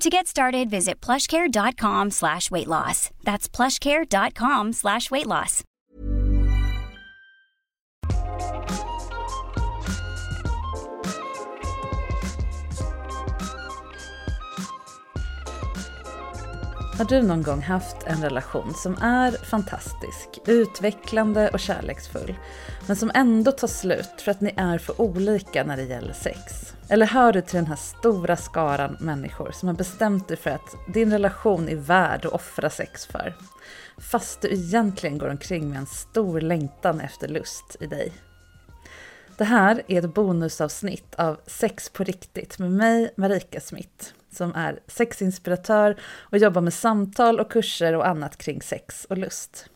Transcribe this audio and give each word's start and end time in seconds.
To 0.00 0.10
get 0.10 0.26
started, 0.26 0.70
visit 0.70 1.00
plushcare.com 1.00 2.10
slash 2.10 2.50
weight 2.50 2.68
loss. 2.68 3.10
That's 3.24 3.48
plushcare.com 3.48 4.72
slash 4.72 5.10
weight 5.10 5.26
loss. 5.26 5.64
Har 16.98 17.04
du 17.04 17.22
någon 17.22 17.42
gång 17.42 17.62
haft 17.62 17.96
en 18.06 18.22
relation 18.22 18.74
som 18.74 18.96
är 19.00 19.32
fantastisk, 19.32 20.28
utvecklande 20.46 21.48
och 21.48 21.60
kärleksfull, 21.60 22.34
men 22.86 22.96
som 22.96 23.10
ändå 23.14 23.52
tar 23.52 23.68
slut 23.68 24.14
för 24.20 24.30
att 24.30 24.40
ni 24.40 24.54
är 24.56 24.78
för 24.78 25.00
olika 25.00 25.64
när 25.64 25.76
det 25.76 25.84
gäller 25.84 26.12
sex? 26.12 26.73
Eller 26.88 27.06
hör 27.06 27.32
du 27.32 27.40
till 27.40 27.56
den 27.56 27.66
här 27.66 27.76
stora 27.76 28.36
skaran 28.36 28.96
människor 29.00 29.50
som 29.52 29.68
har 29.68 29.76
bestämt 29.76 30.28
dig 30.28 30.36
för 30.36 30.50
att 30.50 30.94
din 30.94 31.12
relation 31.12 31.68
är 31.68 31.76
värd 31.76 32.26
att 32.26 32.32
offra 32.32 32.70
sex 32.70 33.06
för? 33.06 33.34
Fast 33.98 34.40
du 34.40 34.48
egentligen 34.48 35.18
går 35.18 35.28
omkring 35.28 35.70
med 35.70 35.78
en 35.78 35.86
stor 35.86 36.40
längtan 36.40 37.00
efter 37.00 37.28
lust 37.28 37.76
i 37.80 37.86
dig. 37.86 38.12
Det 39.38 39.44
här 39.44 39.82
är 39.88 39.98
ett 39.98 40.14
bonusavsnitt 40.14 41.14
av 41.14 41.40
Sex 41.46 41.88
på 41.88 42.04
riktigt 42.04 42.58
med 42.58 42.70
mig, 42.70 43.14
Marika 43.16 43.60
Smith, 43.60 44.04
som 44.32 44.54
är 44.54 44.80
sexinspiratör 44.86 45.96
och 46.02 46.38
jobbar 46.38 46.60
med 46.60 46.74
samtal 46.74 47.40
och 47.40 47.50
kurser 47.50 47.94
och 47.94 48.08
annat 48.08 48.36
kring 48.36 48.62
sex 48.62 49.06
och 49.10 49.18
lust. 49.18 49.68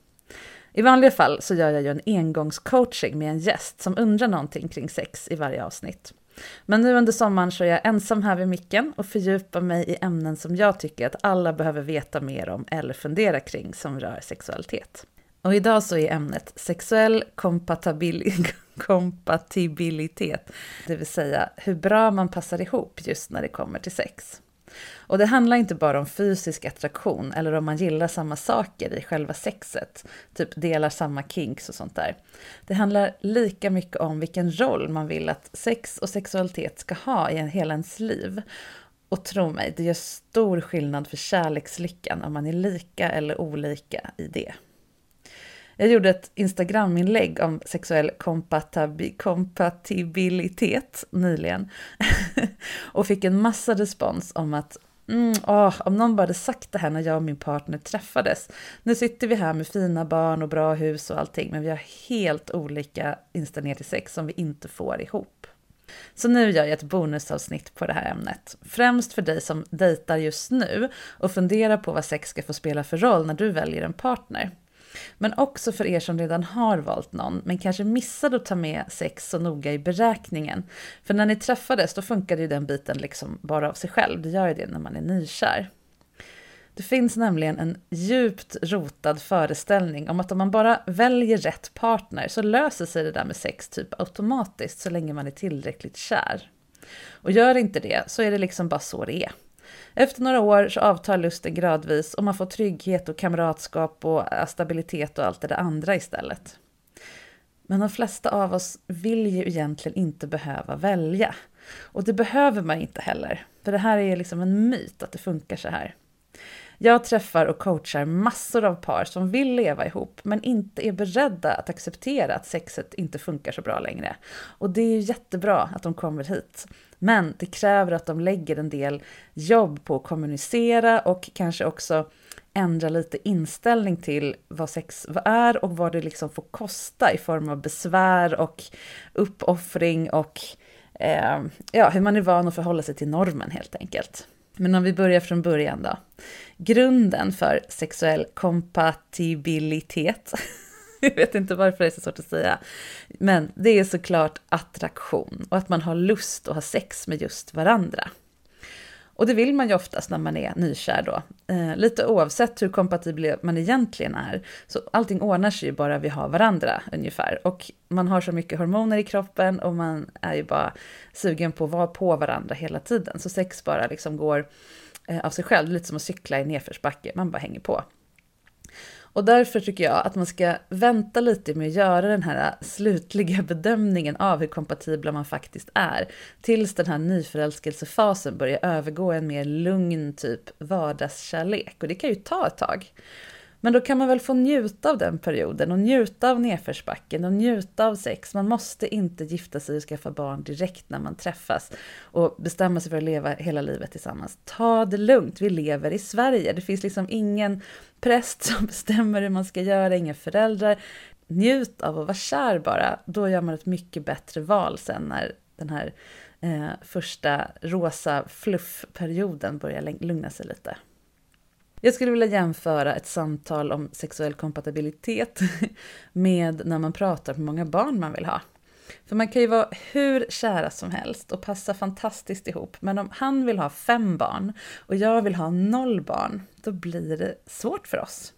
I 0.72 0.82
vanliga 0.82 1.10
fall 1.10 1.42
så 1.42 1.54
gör 1.54 1.70
jag 1.70 1.82
ju 1.82 1.88
en 1.88 2.00
engångscoaching 2.06 3.18
med 3.18 3.30
en 3.30 3.38
gäst 3.38 3.80
som 3.82 3.98
undrar 3.98 4.28
någonting 4.28 4.68
kring 4.68 4.88
sex 4.88 5.28
i 5.30 5.36
varje 5.36 5.64
avsnitt. 5.64 6.14
Men 6.66 6.82
nu 6.82 6.94
under 6.94 7.12
sommaren 7.12 7.50
så 7.50 7.64
är 7.64 7.68
jag 7.68 7.80
ensam 7.84 8.22
här 8.22 8.36
vid 8.36 8.48
micken 8.48 8.92
och 8.96 9.06
fördjupar 9.06 9.60
mig 9.60 9.84
i 9.88 9.96
ämnen 10.00 10.36
som 10.36 10.56
jag 10.56 10.80
tycker 10.80 11.06
att 11.06 11.16
alla 11.20 11.52
behöver 11.52 11.82
veta 11.82 12.20
mer 12.20 12.48
om 12.48 12.64
eller 12.70 12.94
fundera 12.94 13.40
kring 13.40 13.74
som 13.74 14.00
rör 14.00 14.20
sexualitet. 14.22 15.06
Och 15.42 15.54
idag 15.54 15.82
så 15.82 15.96
är 15.96 16.12
ämnet 16.12 16.52
sexuell 16.56 17.24
kompatibilitet, 18.76 20.50
det 20.86 20.96
vill 20.96 21.06
säga 21.06 21.50
hur 21.56 21.74
bra 21.74 22.10
man 22.10 22.28
passar 22.28 22.60
ihop 22.60 23.00
just 23.04 23.30
när 23.30 23.42
det 23.42 23.48
kommer 23.48 23.78
till 23.78 23.92
sex. 23.92 24.40
Och 25.08 25.18
det 25.18 25.26
handlar 25.26 25.56
inte 25.56 25.74
bara 25.74 25.98
om 26.00 26.06
fysisk 26.06 26.64
attraktion 26.64 27.32
eller 27.32 27.52
om 27.52 27.64
man 27.64 27.76
gillar 27.76 28.08
samma 28.08 28.36
saker 28.36 28.98
i 28.98 29.02
själva 29.02 29.34
sexet, 29.34 30.04
typ 30.34 30.48
delar 30.56 30.90
samma 30.90 31.22
kinks 31.22 31.68
och 31.68 31.74
sånt 31.74 31.94
där. 31.94 32.16
Det 32.66 32.74
handlar 32.74 33.16
lika 33.20 33.70
mycket 33.70 33.96
om 33.96 34.20
vilken 34.20 34.60
roll 34.60 34.88
man 34.88 35.06
vill 35.06 35.28
att 35.28 35.50
sex 35.52 35.98
och 35.98 36.08
sexualitet 36.08 36.78
ska 36.78 36.94
ha 36.94 37.30
i 37.30 37.36
hela 37.36 37.74
ens 37.74 38.00
liv. 38.00 38.42
Och 39.08 39.24
tro 39.24 39.50
mig, 39.50 39.74
det 39.76 39.82
gör 39.82 39.94
stor 39.94 40.60
skillnad 40.60 41.06
för 41.06 41.16
kärlekslyckan 41.16 42.24
om 42.24 42.32
man 42.32 42.46
är 42.46 42.52
lika 42.52 43.10
eller 43.10 43.40
olika 43.40 44.10
i 44.16 44.26
det. 44.26 44.52
Jag 45.76 45.88
gjorde 45.88 46.10
ett 46.10 46.30
Instagram-inlägg 46.34 47.40
om 47.40 47.60
sexuell 47.66 48.10
kompatibilitet 49.16 51.04
nyligen 51.10 51.70
och 52.72 53.06
fick 53.06 53.24
en 53.24 53.40
massa 53.40 53.74
respons 53.74 54.32
om 54.34 54.54
att 54.54 54.76
Mm, 55.08 55.34
åh, 55.46 55.74
om 55.84 55.96
någon 55.96 56.16
bara 56.16 56.22
hade 56.22 56.34
sagt 56.34 56.72
det 56.72 56.78
här 56.78 56.90
när 56.90 57.00
jag 57.00 57.16
och 57.16 57.22
min 57.22 57.36
partner 57.36 57.78
träffades. 57.78 58.48
Nu 58.82 58.94
sitter 58.94 59.26
vi 59.26 59.34
här 59.34 59.54
med 59.54 59.66
fina 59.66 60.04
barn 60.04 60.42
och 60.42 60.48
bra 60.48 60.74
hus 60.74 61.10
och 61.10 61.18
allting, 61.20 61.50
men 61.50 61.62
vi 61.62 61.68
har 61.68 61.82
helt 62.08 62.50
olika 62.50 63.18
inställningar 63.32 63.74
till 63.74 63.84
sex 63.84 64.14
som 64.14 64.26
vi 64.26 64.32
inte 64.36 64.68
får 64.68 65.00
ihop. 65.00 65.46
Så 66.14 66.28
nu 66.28 66.50
gör 66.50 66.64
jag 66.64 66.72
ett 66.72 66.82
bonusavsnitt 66.82 67.74
på 67.74 67.86
det 67.86 67.92
här 67.92 68.10
ämnet. 68.10 68.56
Främst 68.62 69.12
för 69.12 69.22
dig 69.22 69.40
som 69.40 69.64
dejtar 69.70 70.16
just 70.16 70.50
nu 70.50 70.88
och 71.06 71.32
funderar 71.32 71.76
på 71.76 71.92
vad 71.92 72.04
sex 72.04 72.30
ska 72.30 72.42
få 72.42 72.52
spela 72.52 72.84
för 72.84 72.96
roll 72.96 73.26
när 73.26 73.34
du 73.34 73.50
väljer 73.50 73.82
en 73.82 73.92
partner. 73.92 74.50
Men 75.18 75.34
också 75.36 75.72
för 75.72 75.86
er 75.86 76.00
som 76.00 76.18
redan 76.18 76.44
har 76.44 76.78
valt 76.78 77.12
någon, 77.12 77.42
men 77.44 77.58
kanske 77.58 77.84
missade 77.84 78.36
att 78.36 78.44
ta 78.44 78.54
med 78.54 78.84
sex 78.88 79.30
så 79.30 79.38
noga 79.38 79.72
i 79.72 79.78
beräkningen. 79.78 80.62
För 81.04 81.14
när 81.14 81.26
ni 81.26 81.36
träffades, 81.36 81.94
då 81.94 82.02
funkade 82.02 82.42
ju 82.42 82.48
den 82.48 82.66
biten 82.66 82.98
liksom 82.98 83.38
bara 83.42 83.68
av 83.68 83.74
sig 83.74 83.90
själv. 83.90 84.22
Det 84.22 84.28
gör 84.28 84.48
ju 84.48 84.54
det 84.54 84.66
när 84.66 84.78
man 84.78 84.96
är 84.96 85.00
nykär. 85.00 85.70
Det 86.74 86.82
finns 86.82 87.16
nämligen 87.16 87.58
en 87.58 87.76
djupt 87.90 88.56
rotad 88.62 89.22
föreställning 89.22 90.10
om 90.10 90.20
att 90.20 90.32
om 90.32 90.38
man 90.38 90.50
bara 90.50 90.80
väljer 90.86 91.38
rätt 91.38 91.74
partner 91.74 92.28
så 92.28 92.42
löser 92.42 92.86
sig 92.86 93.04
det 93.04 93.12
där 93.12 93.24
med 93.24 93.36
sex 93.36 93.68
typ 93.68 94.00
automatiskt 94.00 94.80
så 94.80 94.90
länge 94.90 95.12
man 95.12 95.26
är 95.26 95.30
tillräckligt 95.30 95.96
kär. 95.96 96.50
Och 97.10 97.30
gör 97.30 97.54
inte 97.54 97.80
det 97.80 98.02
så 98.06 98.22
är 98.22 98.30
det 98.30 98.38
liksom 98.38 98.68
bara 98.68 98.80
så 98.80 99.04
det 99.04 99.24
är. 99.24 99.32
Efter 100.00 100.22
några 100.22 100.40
år 100.40 100.68
så 100.68 100.80
avtar 100.80 101.18
lusten 101.18 101.54
gradvis 101.54 102.14
och 102.14 102.24
man 102.24 102.34
får 102.34 102.46
trygghet 102.46 103.08
och 103.08 103.18
kamratskap 103.18 104.04
och 104.04 104.32
äh, 104.32 104.46
stabilitet 104.46 105.18
och 105.18 105.24
allt 105.24 105.40
det 105.40 105.48
där 105.48 105.56
andra 105.56 105.96
istället. 105.96 106.58
Men 107.66 107.80
de 107.80 107.90
flesta 107.90 108.30
av 108.30 108.54
oss 108.54 108.78
vill 108.86 109.26
ju 109.26 109.46
egentligen 109.46 109.98
inte 109.98 110.26
behöva 110.26 110.76
välja. 110.76 111.34
Och 111.78 112.04
det 112.04 112.12
behöver 112.12 112.62
man 112.62 112.80
inte 112.80 113.00
heller. 113.00 113.46
För 113.64 113.72
det 113.72 113.78
här 113.78 113.98
är 113.98 114.16
liksom 114.16 114.40
en 114.40 114.68
myt 114.68 115.02
att 115.02 115.12
det 115.12 115.18
funkar 115.18 115.56
så 115.56 115.68
här. 115.68 115.94
Jag 116.80 117.04
träffar 117.04 117.46
och 117.46 117.58
coachar 117.58 118.04
massor 118.04 118.64
av 118.64 118.74
par 118.74 119.04
som 119.04 119.30
vill 119.30 119.54
leva 119.54 119.86
ihop 119.86 120.20
men 120.22 120.42
inte 120.42 120.86
är 120.86 120.92
beredda 120.92 121.52
att 121.52 121.70
acceptera 121.70 122.34
att 122.34 122.46
sexet 122.46 122.94
inte 122.94 123.18
funkar 123.18 123.52
så 123.52 123.62
bra 123.62 123.80
längre. 123.80 124.16
Och 124.34 124.70
det 124.70 124.80
är 124.80 124.94
ju 124.94 124.98
jättebra 124.98 125.60
att 125.74 125.82
de 125.82 125.94
kommer 125.94 126.24
hit. 126.24 126.66
Men 126.98 127.34
det 127.38 127.46
kräver 127.46 127.92
att 127.92 128.06
de 128.06 128.20
lägger 128.20 128.56
en 128.56 128.68
del 128.68 129.02
jobb 129.34 129.84
på 129.84 129.96
att 129.96 130.02
kommunicera 130.02 131.00
och 131.00 131.30
kanske 131.34 131.64
också 131.64 132.10
ändra 132.54 132.88
lite 132.88 133.28
inställning 133.28 133.96
till 133.96 134.36
vad 134.48 134.70
sex 134.70 135.06
är 135.24 135.64
och 135.64 135.76
vad 135.76 135.92
det 135.92 136.00
liksom 136.00 136.30
får 136.30 136.44
kosta 136.50 137.12
i 137.12 137.18
form 137.18 137.48
av 137.48 137.60
besvär 137.62 138.40
och 138.40 138.62
uppoffring 139.12 140.10
och 140.10 140.40
eh, 140.94 141.42
ja, 141.72 141.88
hur 141.88 142.00
man 142.00 142.16
är 142.16 142.20
van 142.20 142.48
att 142.48 142.54
förhålla 142.54 142.82
sig 142.82 142.94
till 142.94 143.08
normen 143.08 143.50
helt 143.50 143.74
enkelt. 143.74 144.26
Men 144.58 144.74
om 144.74 144.82
vi 144.82 144.92
börjar 144.92 145.20
från 145.20 145.42
början 145.42 145.82
då. 145.82 145.98
Grunden 146.56 147.32
för 147.32 147.60
sexuell 147.68 148.26
kompatibilitet 148.34 150.32
jag 151.00 151.14
vet 151.14 151.34
inte 151.34 151.54
varför 151.54 151.78
det 151.78 151.88
är 151.88 151.90
så 151.90 152.00
svårt 152.00 152.18
att 152.18 152.28
säga. 152.28 152.58
Men 153.08 153.52
det 153.54 153.78
är 153.78 153.84
såklart 153.84 154.40
attraktion 154.48 155.46
och 155.48 155.58
att 155.58 155.68
man 155.68 155.82
har 155.82 155.94
lust 155.94 156.48
att 156.48 156.54
ha 156.54 156.60
sex 156.60 157.08
med 157.08 157.22
just 157.22 157.54
varandra. 157.54 158.08
Och 159.18 159.26
det 159.26 159.34
vill 159.34 159.54
man 159.54 159.68
ju 159.68 159.74
oftast 159.74 160.10
när 160.10 160.18
man 160.18 160.36
är 160.36 160.52
nykär 160.56 161.02
då. 161.02 161.22
Eh, 161.54 161.76
lite 161.76 162.06
oavsett 162.06 162.62
hur 162.62 162.68
kompatibel 162.68 163.38
man 163.42 163.58
egentligen 163.58 164.14
är. 164.14 164.42
Så 164.66 164.80
allting 164.92 165.22
ordnar 165.22 165.50
sig 165.50 165.68
ju 165.68 165.74
bara 165.74 165.98
vi 165.98 166.08
har 166.08 166.28
varandra 166.28 166.82
ungefär. 166.92 167.40
Och 167.44 167.72
man 167.88 168.08
har 168.08 168.20
så 168.20 168.32
mycket 168.32 168.58
hormoner 168.58 168.98
i 168.98 169.04
kroppen 169.04 169.60
och 169.60 169.74
man 169.74 170.10
är 170.20 170.34
ju 170.34 170.42
bara 170.42 170.72
sugen 171.12 171.52
på 171.52 171.64
att 171.64 171.70
vara 171.70 171.86
på 171.86 172.16
varandra 172.16 172.54
hela 172.54 172.80
tiden. 172.80 173.18
Så 173.18 173.28
sex 173.28 173.64
bara 173.64 173.86
liksom 173.86 174.16
går 174.16 174.48
eh, 175.08 175.18
av 175.18 175.30
sig 175.30 175.44
själv, 175.44 175.68
lite 175.68 175.86
som 175.86 175.96
att 175.96 176.02
cykla 176.02 176.40
i 176.40 176.44
nedförsbacke, 176.44 177.12
man 177.14 177.30
bara 177.30 177.38
hänger 177.38 177.60
på. 177.60 177.82
Och 179.12 179.24
därför 179.24 179.60
tycker 179.60 179.84
jag 179.84 180.06
att 180.06 180.14
man 180.14 180.26
ska 180.26 180.54
vänta 180.68 181.20
lite 181.20 181.54
med 181.54 181.68
att 181.68 181.74
göra 181.74 182.08
den 182.08 182.22
här 182.22 182.54
slutliga 182.60 183.42
bedömningen 183.48 184.16
av 184.16 184.40
hur 184.40 184.46
kompatibla 184.46 185.12
man 185.12 185.24
faktiskt 185.24 185.70
är, 185.74 186.08
tills 186.40 186.74
den 186.74 186.86
här 186.86 186.98
nyförälskelsefasen 186.98 188.38
börjar 188.38 188.58
övergå 188.62 189.14
i 189.14 189.16
en 189.16 189.26
mer 189.26 189.44
lugn 189.44 190.12
typ 190.12 190.50
vardagskärlek. 190.58 191.76
Och 191.80 191.88
det 191.88 191.94
kan 191.94 192.10
ju 192.10 192.16
ta 192.16 192.46
ett 192.46 192.58
tag. 192.58 192.92
Men 193.60 193.72
då 193.72 193.80
kan 193.80 193.98
man 193.98 194.08
väl 194.08 194.20
få 194.20 194.34
njuta 194.34 194.90
av 194.90 194.98
den 194.98 195.18
perioden 195.18 195.72
och 195.72 195.78
njuta 195.78 196.30
av 196.30 196.40
nedförsbacken 196.40 197.24
och 197.24 197.32
njuta 197.32 197.86
av 197.86 197.94
sex. 197.94 198.34
Man 198.34 198.48
måste 198.48 198.94
inte 198.94 199.24
gifta 199.24 199.60
sig 199.60 199.76
och 199.76 199.82
skaffa 199.82 200.10
barn 200.10 200.42
direkt 200.42 200.90
när 200.90 200.98
man 200.98 201.14
träffas 201.14 201.72
och 202.00 202.36
bestämma 202.38 202.80
sig 202.80 202.90
för 202.90 202.96
att 202.96 203.02
leva 203.02 203.34
hela 203.34 203.60
livet 203.60 203.90
tillsammans. 203.90 204.38
Ta 204.44 204.84
det 204.84 204.96
lugnt, 204.96 205.40
vi 205.40 205.50
lever 205.50 205.90
i 205.90 205.98
Sverige. 205.98 206.52
Det 206.52 206.60
finns 206.60 206.82
liksom 206.82 207.06
ingen 207.10 207.62
präst 208.00 208.42
som 208.42 208.66
bestämmer 208.66 209.22
hur 209.22 209.28
man 209.28 209.44
ska 209.44 209.62
göra, 209.62 209.96
inga 209.96 210.14
föräldrar. 210.14 210.78
Njut 211.26 211.82
av 211.82 211.98
att 211.98 212.06
vara 212.06 212.14
kär 212.14 212.58
bara, 212.58 213.00
då 213.06 213.28
gör 213.28 213.40
man 213.40 213.54
ett 213.54 213.66
mycket 213.66 214.04
bättre 214.04 214.40
val 214.40 214.78
sen 214.78 215.02
när 215.02 215.32
den 215.56 215.70
här 215.70 215.92
eh, 216.40 216.68
första 216.82 217.50
rosa 217.62 218.24
fluffperioden 218.28 219.58
börjar 219.58 219.94
lugna 220.00 220.30
sig 220.30 220.46
lite. 220.46 220.76
Jag 221.80 221.94
skulle 221.94 222.10
vilja 222.10 222.26
jämföra 222.26 222.94
ett 222.94 223.06
samtal 223.06 223.72
om 223.72 223.88
sexuell 223.92 224.34
kompatibilitet 224.34 225.40
med 226.12 226.66
när 226.66 226.78
man 226.78 226.92
pratar 226.92 227.34
hur 227.34 227.42
många 227.42 227.64
barn 227.64 228.00
man 228.00 228.12
vill 228.12 228.26
ha. 228.26 228.40
För 229.06 229.16
man 229.16 229.28
kan 229.28 229.42
ju 229.42 229.48
vara 229.48 229.68
hur 229.92 230.26
kära 230.28 230.70
som 230.70 230.90
helst 230.90 231.32
och 231.32 231.42
passa 231.42 231.74
fantastiskt 231.74 232.48
ihop, 232.48 232.76
men 232.80 232.98
om 232.98 233.08
han 233.12 233.46
vill 233.46 233.58
ha 233.58 233.70
fem 233.70 234.16
barn 234.16 234.52
och 234.76 234.96
jag 234.96 235.22
vill 235.22 235.34
ha 235.34 235.50
noll 235.50 236.00
barn, 236.00 236.42
då 236.62 236.72
blir 236.72 237.16
det 237.16 237.34
svårt 237.46 237.88
för 237.88 238.00
oss. 238.00 238.32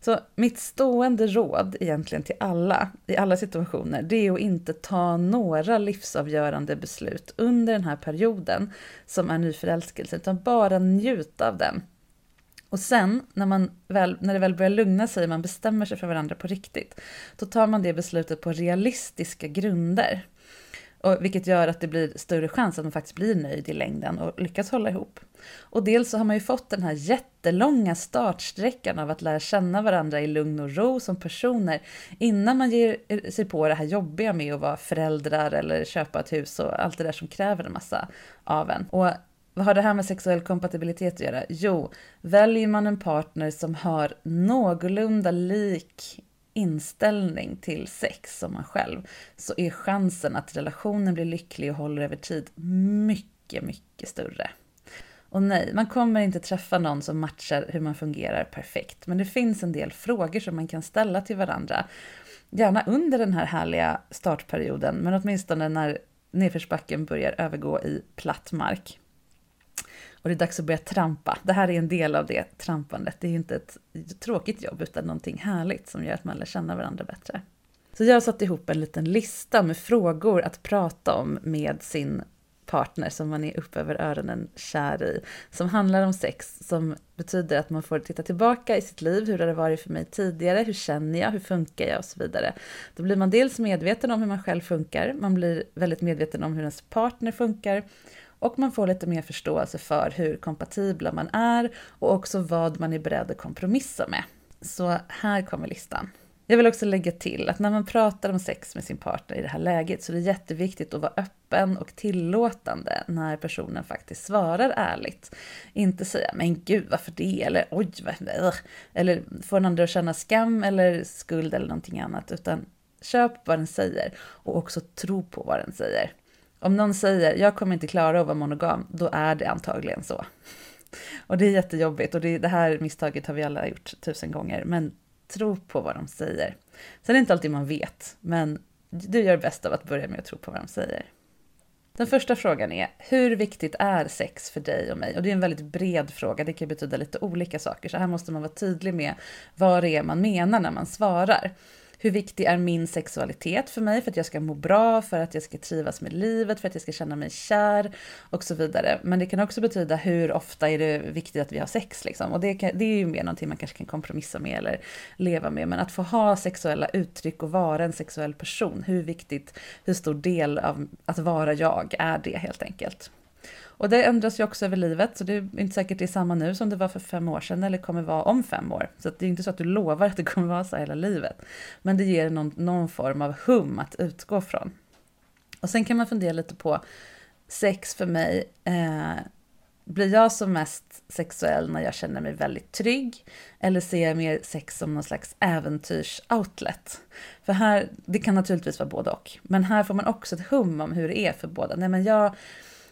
Så 0.00 0.18
mitt 0.34 0.58
stående 0.58 1.26
råd 1.26 1.76
egentligen 1.80 2.22
till 2.22 2.36
alla, 2.40 2.90
i 3.06 3.16
alla 3.16 3.36
situationer, 3.36 4.02
det 4.02 4.26
är 4.26 4.32
att 4.32 4.40
inte 4.40 4.72
ta 4.72 5.16
några 5.16 5.78
livsavgörande 5.78 6.76
beslut 6.76 7.34
under 7.36 7.72
den 7.72 7.84
här 7.84 7.96
perioden 7.96 8.72
som 9.06 9.30
är 9.30 9.38
nyförälskelse, 9.38 10.16
utan 10.16 10.42
bara 10.42 10.78
njuta 10.78 11.48
av 11.48 11.58
den 11.58 11.82
och 12.76 12.80
sen 12.80 13.22
när, 13.34 13.46
man 13.46 13.70
väl, 13.88 14.16
när 14.20 14.34
det 14.34 14.40
väl 14.40 14.54
börjar 14.54 14.70
lugna 14.70 15.06
sig, 15.06 15.22
och 15.22 15.28
man 15.28 15.42
bestämmer 15.42 15.86
sig 15.86 15.96
för 15.96 16.06
varandra 16.06 16.34
på 16.34 16.46
riktigt, 16.46 17.00
då 17.36 17.46
tar 17.46 17.66
man 17.66 17.82
det 17.82 17.92
beslutet 17.92 18.40
på 18.40 18.52
realistiska 18.52 19.48
grunder. 19.48 20.26
Och 21.00 21.24
vilket 21.24 21.46
gör 21.46 21.68
att 21.68 21.80
det 21.80 21.86
blir 21.86 22.12
större 22.16 22.48
chans 22.48 22.78
att 22.78 22.84
man 22.84 22.92
faktiskt 22.92 23.14
blir 23.14 23.34
nöjd 23.34 23.68
i 23.68 23.72
längden 23.72 24.18
och 24.18 24.40
lyckas 24.40 24.70
hålla 24.70 24.90
ihop. 24.90 25.20
Och 25.58 25.84
dels 25.84 26.10
så 26.10 26.18
har 26.18 26.24
man 26.24 26.36
ju 26.36 26.40
fått 26.40 26.70
den 26.70 26.82
här 26.82 26.92
jättelånga 26.92 27.94
startsträckan 27.94 28.98
av 28.98 29.10
att 29.10 29.22
lära 29.22 29.40
känna 29.40 29.82
varandra 29.82 30.20
i 30.20 30.26
lugn 30.26 30.60
och 30.60 30.76
ro 30.76 31.00
som 31.00 31.16
personer 31.16 31.82
innan 32.18 32.56
man 32.56 32.70
ger 32.70 33.30
sig 33.30 33.44
på 33.44 33.68
det 33.68 33.74
här 33.74 33.84
jobbiga 33.84 34.32
med 34.32 34.54
att 34.54 34.60
vara 34.60 34.76
föräldrar 34.76 35.50
eller 35.50 35.84
köpa 35.84 36.20
ett 36.20 36.32
hus 36.32 36.58
och 36.58 36.82
allt 36.82 36.98
det 36.98 37.04
där 37.04 37.12
som 37.12 37.28
kräver 37.28 37.64
en 37.64 37.72
massa 37.72 38.08
av 38.44 38.70
en. 38.70 38.86
Och 38.90 39.10
vad 39.56 39.66
har 39.66 39.74
det 39.74 39.80
här 39.80 39.94
med 39.94 40.04
sexuell 40.04 40.40
kompatibilitet 40.40 41.14
att 41.14 41.20
göra? 41.20 41.44
Jo, 41.48 41.92
väljer 42.20 42.66
man 42.66 42.86
en 42.86 42.98
partner 42.98 43.50
som 43.50 43.74
har 43.74 44.14
någorlunda 44.22 45.30
lik 45.30 46.24
inställning 46.52 47.56
till 47.56 47.86
sex 47.86 48.38
som 48.38 48.52
man 48.52 48.64
själv, 48.64 49.06
så 49.36 49.54
är 49.56 49.70
chansen 49.70 50.36
att 50.36 50.56
relationen 50.56 51.14
blir 51.14 51.24
lycklig 51.24 51.70
och 51.70 51.76
håller 51.76 52.02
över 52.02 52.16
tid 52.16 52.50
mycket, 52.56 53.62
mycket 53.62 54.08
större. 54.08 54.50
Och 55.28 55.42
nej, 55.42 55.70
man 55.74 55.86
kommer 55.86 56.20
inte 56.20 56.40
träffa 56.40 56.78
någon 56.78 57.02
som 57.02 57.18
matchar 57.20 57.66
hur 57.68 57.80
man 57.80 57.94
fungerar 57.94 58.44
perfekt, 58.44 59.06
men 59.06 59.18
det 59.18 59.24
finns 59.24 59.62
en 59.62 59.72
del 59.72 59.92
frågor 59.92 60.40
som 60.40 60.56
man 60.56 60.68
kan 60.68 60.82
ställa 60.82 61.20
till 61.20 61.36
varandra. 61.36 61.84
Gärna 62.50 62.84
under 62.86 63.18
den 63.18 63.32
här 63.32 63.46
härliga 63.46 64.00
startperioden, 64.10 64.96
men 64.96 65.14
åtminstone 65.14 65.68
när 65.68 65.98
nedförsbacken 66.30 67.04
börjar 67.04 67.34
övergå 67.38 67.80
i 67.80 68.02
platt 68.16 68.52
mark. 68.52 69.00
Och 70.26 70.30
det 70.30 70.34
är 70.34 70.38
dags 70.38 70.60
att 70.60 70.66
börja 70.66 70.78
trampa. 70.78 71.38
Det 71.42 71.52
här 71.52 71.70
är 71.70 71.78
en 71.78 71.88
del 71.88 72.14
av 72.14 72.26
det 72.26 72.58
trampandet. 72.58 73.16
Det 73.20 73.26
är 73.26 73.30
ju 73.30 73.36
inte 73.36 73.54
ett 73.54 73.76
tråkigt 74.20 74.62
jobb 74.62 74.82
utan 74.82 75.04
någonting 75.04 75.38
härligt 75.38 75.88
som 75.88 76.04
gör 76.04 76.14
att 76.14 76.24
man 76.24 76.36
lär 76.36 76.46
känna 76.46 76.76
varandra 76.76 77.04
bättre. 77.04 77.40
Så 77.92 78.04
jag 78.04 78.14
har 78.14 78.20
satt 78.20 78.42
ihop 78.42 78.70
en 78.70 78.80
liten 78.80 79.04
lista 79.04 79.62
med 79.62 79.76
frågor 79.76 80.42
att 80.42 80.62
prata 80.62 81.14
om 81.14 81.38
med 81.42 81.82
sin 81.82 82.22
partner 82.66 83.10
som 83.10 83.28
man 83.28 83.44
är 83.44 83.58
upp 83.58 83.76
över 83.76 84.00
öronen 84.00 84.48
kär 84.56 85.02
i. 85.02 85.20
Som 85.50 85.68
handlar 85.68 86.02
om 86.02 86.12
sex, 86.12 86.58
som 86.60 86.94
betyder 87.16 87.58
att 87.58 87.70
man 87.70 87.82
får 87.82 87.98
titta 87.98 88.22
tillbaka 88.22 88.76
i 88.76 88.80
sitt 88.80 89.00
liv. 89.00 89.26
Hur 89.26 89.38
har 89.38 89.46
det 89.46 89.54
varit 89.54 89.80
för 89.80 89.90
mig 89.90 90.04
tidigare? 90.04 90.62
Hur 90.62 90.72
känner 90.72 91.18
jag? 91.18 91.30
Hur 91.30 91.40
funkar 91.40 91.86
jag? 91.86 91.98
Och 91.98 92.04
så 92.04 92.20
vidare. 92.20 92.52
Då 92.96 93.02
blir 93.02 93.16
man 93.16 93.30
dels 93.30 93.58
medveten 93.58 94.10
om 94.10 94.20
hur 94.20 94.28
man 94.28 94.42
själv 94.42 94.60
funkar. 94.60 95.12
Man 95.12 95.34
blir 95.34 95.64
väldigt 95.74 96.00
medveten 96.00 96.42
om 96.42 96.52
hur 96.52 96.60
ens 96.60 96.80
partner 96.82 97.32
funkar 97.32 97.84
och 98.46 98.58
man 98.58 98.72
får 98.72 98.86
lite 98.86 99.06
mer 99.06 99.22
förståelse 99.22 99.78
för 99.78 100.10
hur 100.16 100.36
kompatibla 100.36 101.12
man 101.12 101.28
är 101.32 101.70
och 101.88 102.12
också 102.12 102.40
vad 102.40 102.80
man 102.80 102.92
är 102.92 102.98
beredd 102.98 103.30
att 103.30 103.38
kompromissa 103.38 104.08
med. 104.08 104.22
Så 104.60 104.96
här 105.08 105.42
kommer 105.42 105.68
listan. 105.68 106.10
Jag 106.48 106.56
vill 106.56 106.66
också 106.66 106.86
lägga 106.86 107.12
till 107.12 107.48
att 107.48 107.58
när 107.58 107.70
man 107.70 107.86
pratar 107.86 108.30
om 108.30 108.38
sex 108.38 108.74
med 108.74 108.84
sin 108.84 108.96
partner 108.96 109.36
i 109.36 109.42
det 109.42 109.48
här 109.48 109.58
läget 109.58 110.02
så 110.02 110.12
är 110.12 110.16
det 110.16 110.22
jätteviktigt 110.22 110.94
att 110.94 111.00
vara 111.00 111.12
öppen 111.16 111.76
och 111.76 111.96
tillåtande 111.96 113.04
när 113.06 113.36
personen 113.36 113.84
faktiskt 113.84 114.24
svarar 114.24 114.72
ärligt. 114.76 115.34
Inte 115.72 116.04
säga 116.04 116.30
“men 116.34 116.62
gud, 116.64 116.86
varför 116.90 117.12
det?” 117.16 117.42
eller 117.42 117.64
“oj, 117.70 117.90
vad 118.04 118.54
eller 118.94 119.22
få 119.42 119.56
den 119.56 119.66
andra 119.66 119.84
att 119.84 119.90
känna 119.90 120.14
skam 120.14 120.64
eller 120.64 121.04
skuld 121.04 121.54
eller 121.54 121.66
någonting 121.66 122.00
annat, 122.00 122.32
utan 122.32 122.66
köp 123.02 123.32
vad 123.46 123.58
den 123.58 123.66
säger 123.66 124.12
och 124.18 124.56
också 124.56 124.80
tro 124.80 125.22
på 125.22 125.42
vad 125.42 125.58
den 125.58 125.72
säger. 125.72 126.12
Om 126.58 126.76
någon 126.76 126.94
säger 126.94 127.36
jag 127.36 127.56
kommer 127.56 127.74
inte 127.74 127.86
klara 127.86 128.20
att 128.20 128.26
vara 128.26 128.34
monogam, 128.34 128.86
då 128.90 129.08
är 129.12 129.34
det 129.34 129.46
antagligen 129.46 130.04
så. 130.04 130.24
Och 131.26 131.38
det 131.38 131.46
är 131.46 131.50
jättejobbigt 131.50 132.14
och 132.14 132.20
det, 132.20 132.38
det 132.38 132.48
här 132.48 132.78
misstaget 132.78 133.26
har 133.26 133.34
vi 133.34 133.42
alla 133.42 133.68
gjort 133.68 133.92
tusen 134.00 134.30
gånger, 134.30 134.64
men 134.64 134.92
tro 135.28 135.56
på 135.56 135.80
vad 135.80 135.94
de 135.94 136.06
säger. 136.06 136.56
Sen 137.02 137.12
är 137.12 137.14
det 137.14 137.20
inte 137.20 137.32
alltid 137.32 137.50
man 137.50 137.66
vet, 137.66 138.16
men 138.20 138.62
du 138.90 139.20
gör 139.20 139.36
bäst 139.36 139.66
av 139.66 139.72
att 139.72 139.84
börja 139.84 140.08
med 140.08 140.18
att 140.18 140.24
tro 140.24 140.38
på 140.38 140.50
vad 140.50 140.60
de 140.60 140.68
säger. 140.68 141.04
Den 141.96 142.06
första 142.06 142.36
frågan 142.36 142.72
är, 142.72 142.88
hur 142.98 143.36
viktigt 143.36 143.74
är 143.78 144.08
sex 144.08 144.50
för 144.50 144.60
dig 144.60 144.92
och 144.92 144.98
mig? 144.98 145.16
Och 145.16 145.22
det 145.22 145.30
är 145.30 145.32
en 145.32 145.40
väldigt 145.40 145.64
bred 145.64 146.10
fråga, 146.10 146.44
det 146.44 146.52
kan 146.52 146.68
betyda 146.68 146.96
lite 146.96 147.18
olika 147.18 147.58
saker, 147.58 147.88
så 147.88 147.96
här 147.96 148.06
måste 148.06 148.32
man 148.32 148.42
vara 148.42 148.52
tydlig 148.52 148.94
med 148.94 149.14
vad 149.54 149.82
det 149.82 149.88
är 149.88 150.02
man 150.02 150.20
menar 150.20 150.60
när 150.60 150.70
man 150.70 150.86
svarar. 150.86 151.50
Hur 152.06 152.10
viktig 152.10 152.44
är 152.44 152.56
min 152.56 152.86
sexualitet 152.86 153.70
för 153.70 153.80
mig, 153.80 154.02
för 154.02 154.10
att 154.10 154.16
jag 154.16 154.26
ska 154.26 154.40
må 154.40 154.54
bra, 154.54 155.02
för 155.02 155.20
att 155.20 155.34
jag 155.34 155.42
ska 155.42 155.58
trivas 155.58 156.00
med 156.00 156.12
livet, 156.12 156.60
för 156.60 156.68
att 156.68 156.74
jag 156.74 156.82
ska 156.82 156.92
känna 156.92 157.16
mig 157.16 157.30
kär 157.30 157.92
och 158.30 158.44
så 158.44 158.54
vidare. 158.54 159.00
Men 159.02 159.18
det 159.18 159.26
kan 159.26 159.40
också 159.40 159.60
betyda 159.60 159.96
hur 159.96 160.32
ofta 160.32 160.70
är 160.70 160.78
det 160.78 160.98
viktigt 160.98 161.42
att 161.42 161.52
vi 161.52 161.58
har 161.58 161.66
sex 161.66 162.04
liksom. 162.04 162.32
Och 162.32 162.40
det, 162.40 162.54
kan, 162.54 162.70
det 162.74 162.84
är 162.84 162.96
ju 162.98 163.06
mer 163.06 163.22
någonting 163.22 163.48
man 163.48 163.56
kanske 163.56 163.76
kan 163.76 163.86
kompromissa 163.86 164.38
med 164.38 164.58
eller 164.58 164.80
leva 165.16 165.50
med. 165.50 165.68
Men 165.68 165.78
att 165.78 165.92
få 165.92 166.02
ha 166.02 166.36
sexuella 166.36 166.88
uttryck 166.88 167.42
och 167.42 167.50
vara 167.50 167.84
en 167.84 167.92
sexuell 167.92 168.34
person, 168.34 168.84
hur 168.86 169.02
viktigt, 169.02 169.58
hur 169.84 169.94
stor 169.94 170.14
del 170.14 170.58
av 170.58 170.88
att 171.04 171.18
vara 171.18 171.54
jag 171.54 171.94
är 171.98 172.20
det 172.24 172.36
helt 172.36 172.62
enkelt. 172.62 173.10
Och 173.78 173.88
det 173.88 174.04
ändras 174.04 174.40
ju 174.40 174.44
också 174.44 174.64
över 174.64 174.76
livet, 174.76 175.18
så 175.18 175.24
det 175.24 175.32
är 175.32 175.60
inte 175.60 175.74
säkert 175.74 175.98
det 175.98 176.04
är 176.04 176.08
samma 176.08 176.34
nu 176.34 176.54
som 176.54 176.70
det 176.70 176.76
var 176.76 176.88
för 176.88 177.00
fem 177.00 177.28
år 177.28 177.40
sedan 177.40 177.64
eller 177.64 177.78
kommer 177.78 178.02
vara 178.02 178.22
om 178.22 178.42
fem 178.42 178.72
år. 178.72 178.90
Så 178.98 179.10
det 179.18 179.26
är 179.26 179.30
inte 179.30 179.42
så 179.42 179.50
att 179.50 179.58
du 179.58 179.64
lovar 179.64 180.06
att 180.06 180.16
det 180.16 180.24
kommer 180.24 180.46
vara 180.46 180.64
så 180.64 180.76
hela 180.76 180.94
livet. 180.94 181.42
Men 181.82 181.96
det 181.96 182.04
ger 182.04 182.30
någon, 182.30 182.52
någon 182.56 182.88
form 182.88 183.22
av 183.22 183.34
hum 183.46 183.78
att 183.78 183.94
utgå 183.98 184.40
från. 184.40 184.72
Och 185.60 185.70
sen 185.70 185.84
kan 185.84 185.96
man 185.96 186.06
fundera 186.06 186.32
lite 186.32 186.54
på 186.54 186.80
sex 187.48 187.94
för 187.94 188.06
mig. 188.06 188.44
Eh, 188.64 189.22
blir 189.84 190.12
jag 190.12 190.32
som 190.32 190.52
mest 190.52 191.02
sexuell 191.08 191.70
när 191.72 191.80
jag 191.80 191.94
känner 191.94 192.20
mig 192.20 192.32
väldigt 192.32 192.72
trygg? 192.72 193.24
Eller 193.60 193.80
ser 193.80 194.08
jag 194.08 194.16
mer 194.16 194.40
sex 194.42 194.78
som 194.78 194.94
någon 194.94 195.02
slags 195.02 195.36
äventyrsoutlet? 195.40 197.00
För 197.44 197.52
här, 197.52 197.88
det 198.04 198.18
kan 198.18 198.34
naturligtvis 198.34 198.78
vara 198.78 198.88
både 198.88 199.10
och. 199.10 199.38
Men 199.42 199.64
här 199.64 199.84
får 199.84 199.94
man 199.94 200.06
också 200.06 200.34
ett 200.34 200.46
hum 200.46 200.80
om 200.80 200.92
hur 200.92 201.08
det 201.08 201.18
är 201.18 201.32
för 201.32 201.48
båda. 201.48 201.76
Nej 201.76 201.88
men 201.88 202.04
jag 202.04 202.34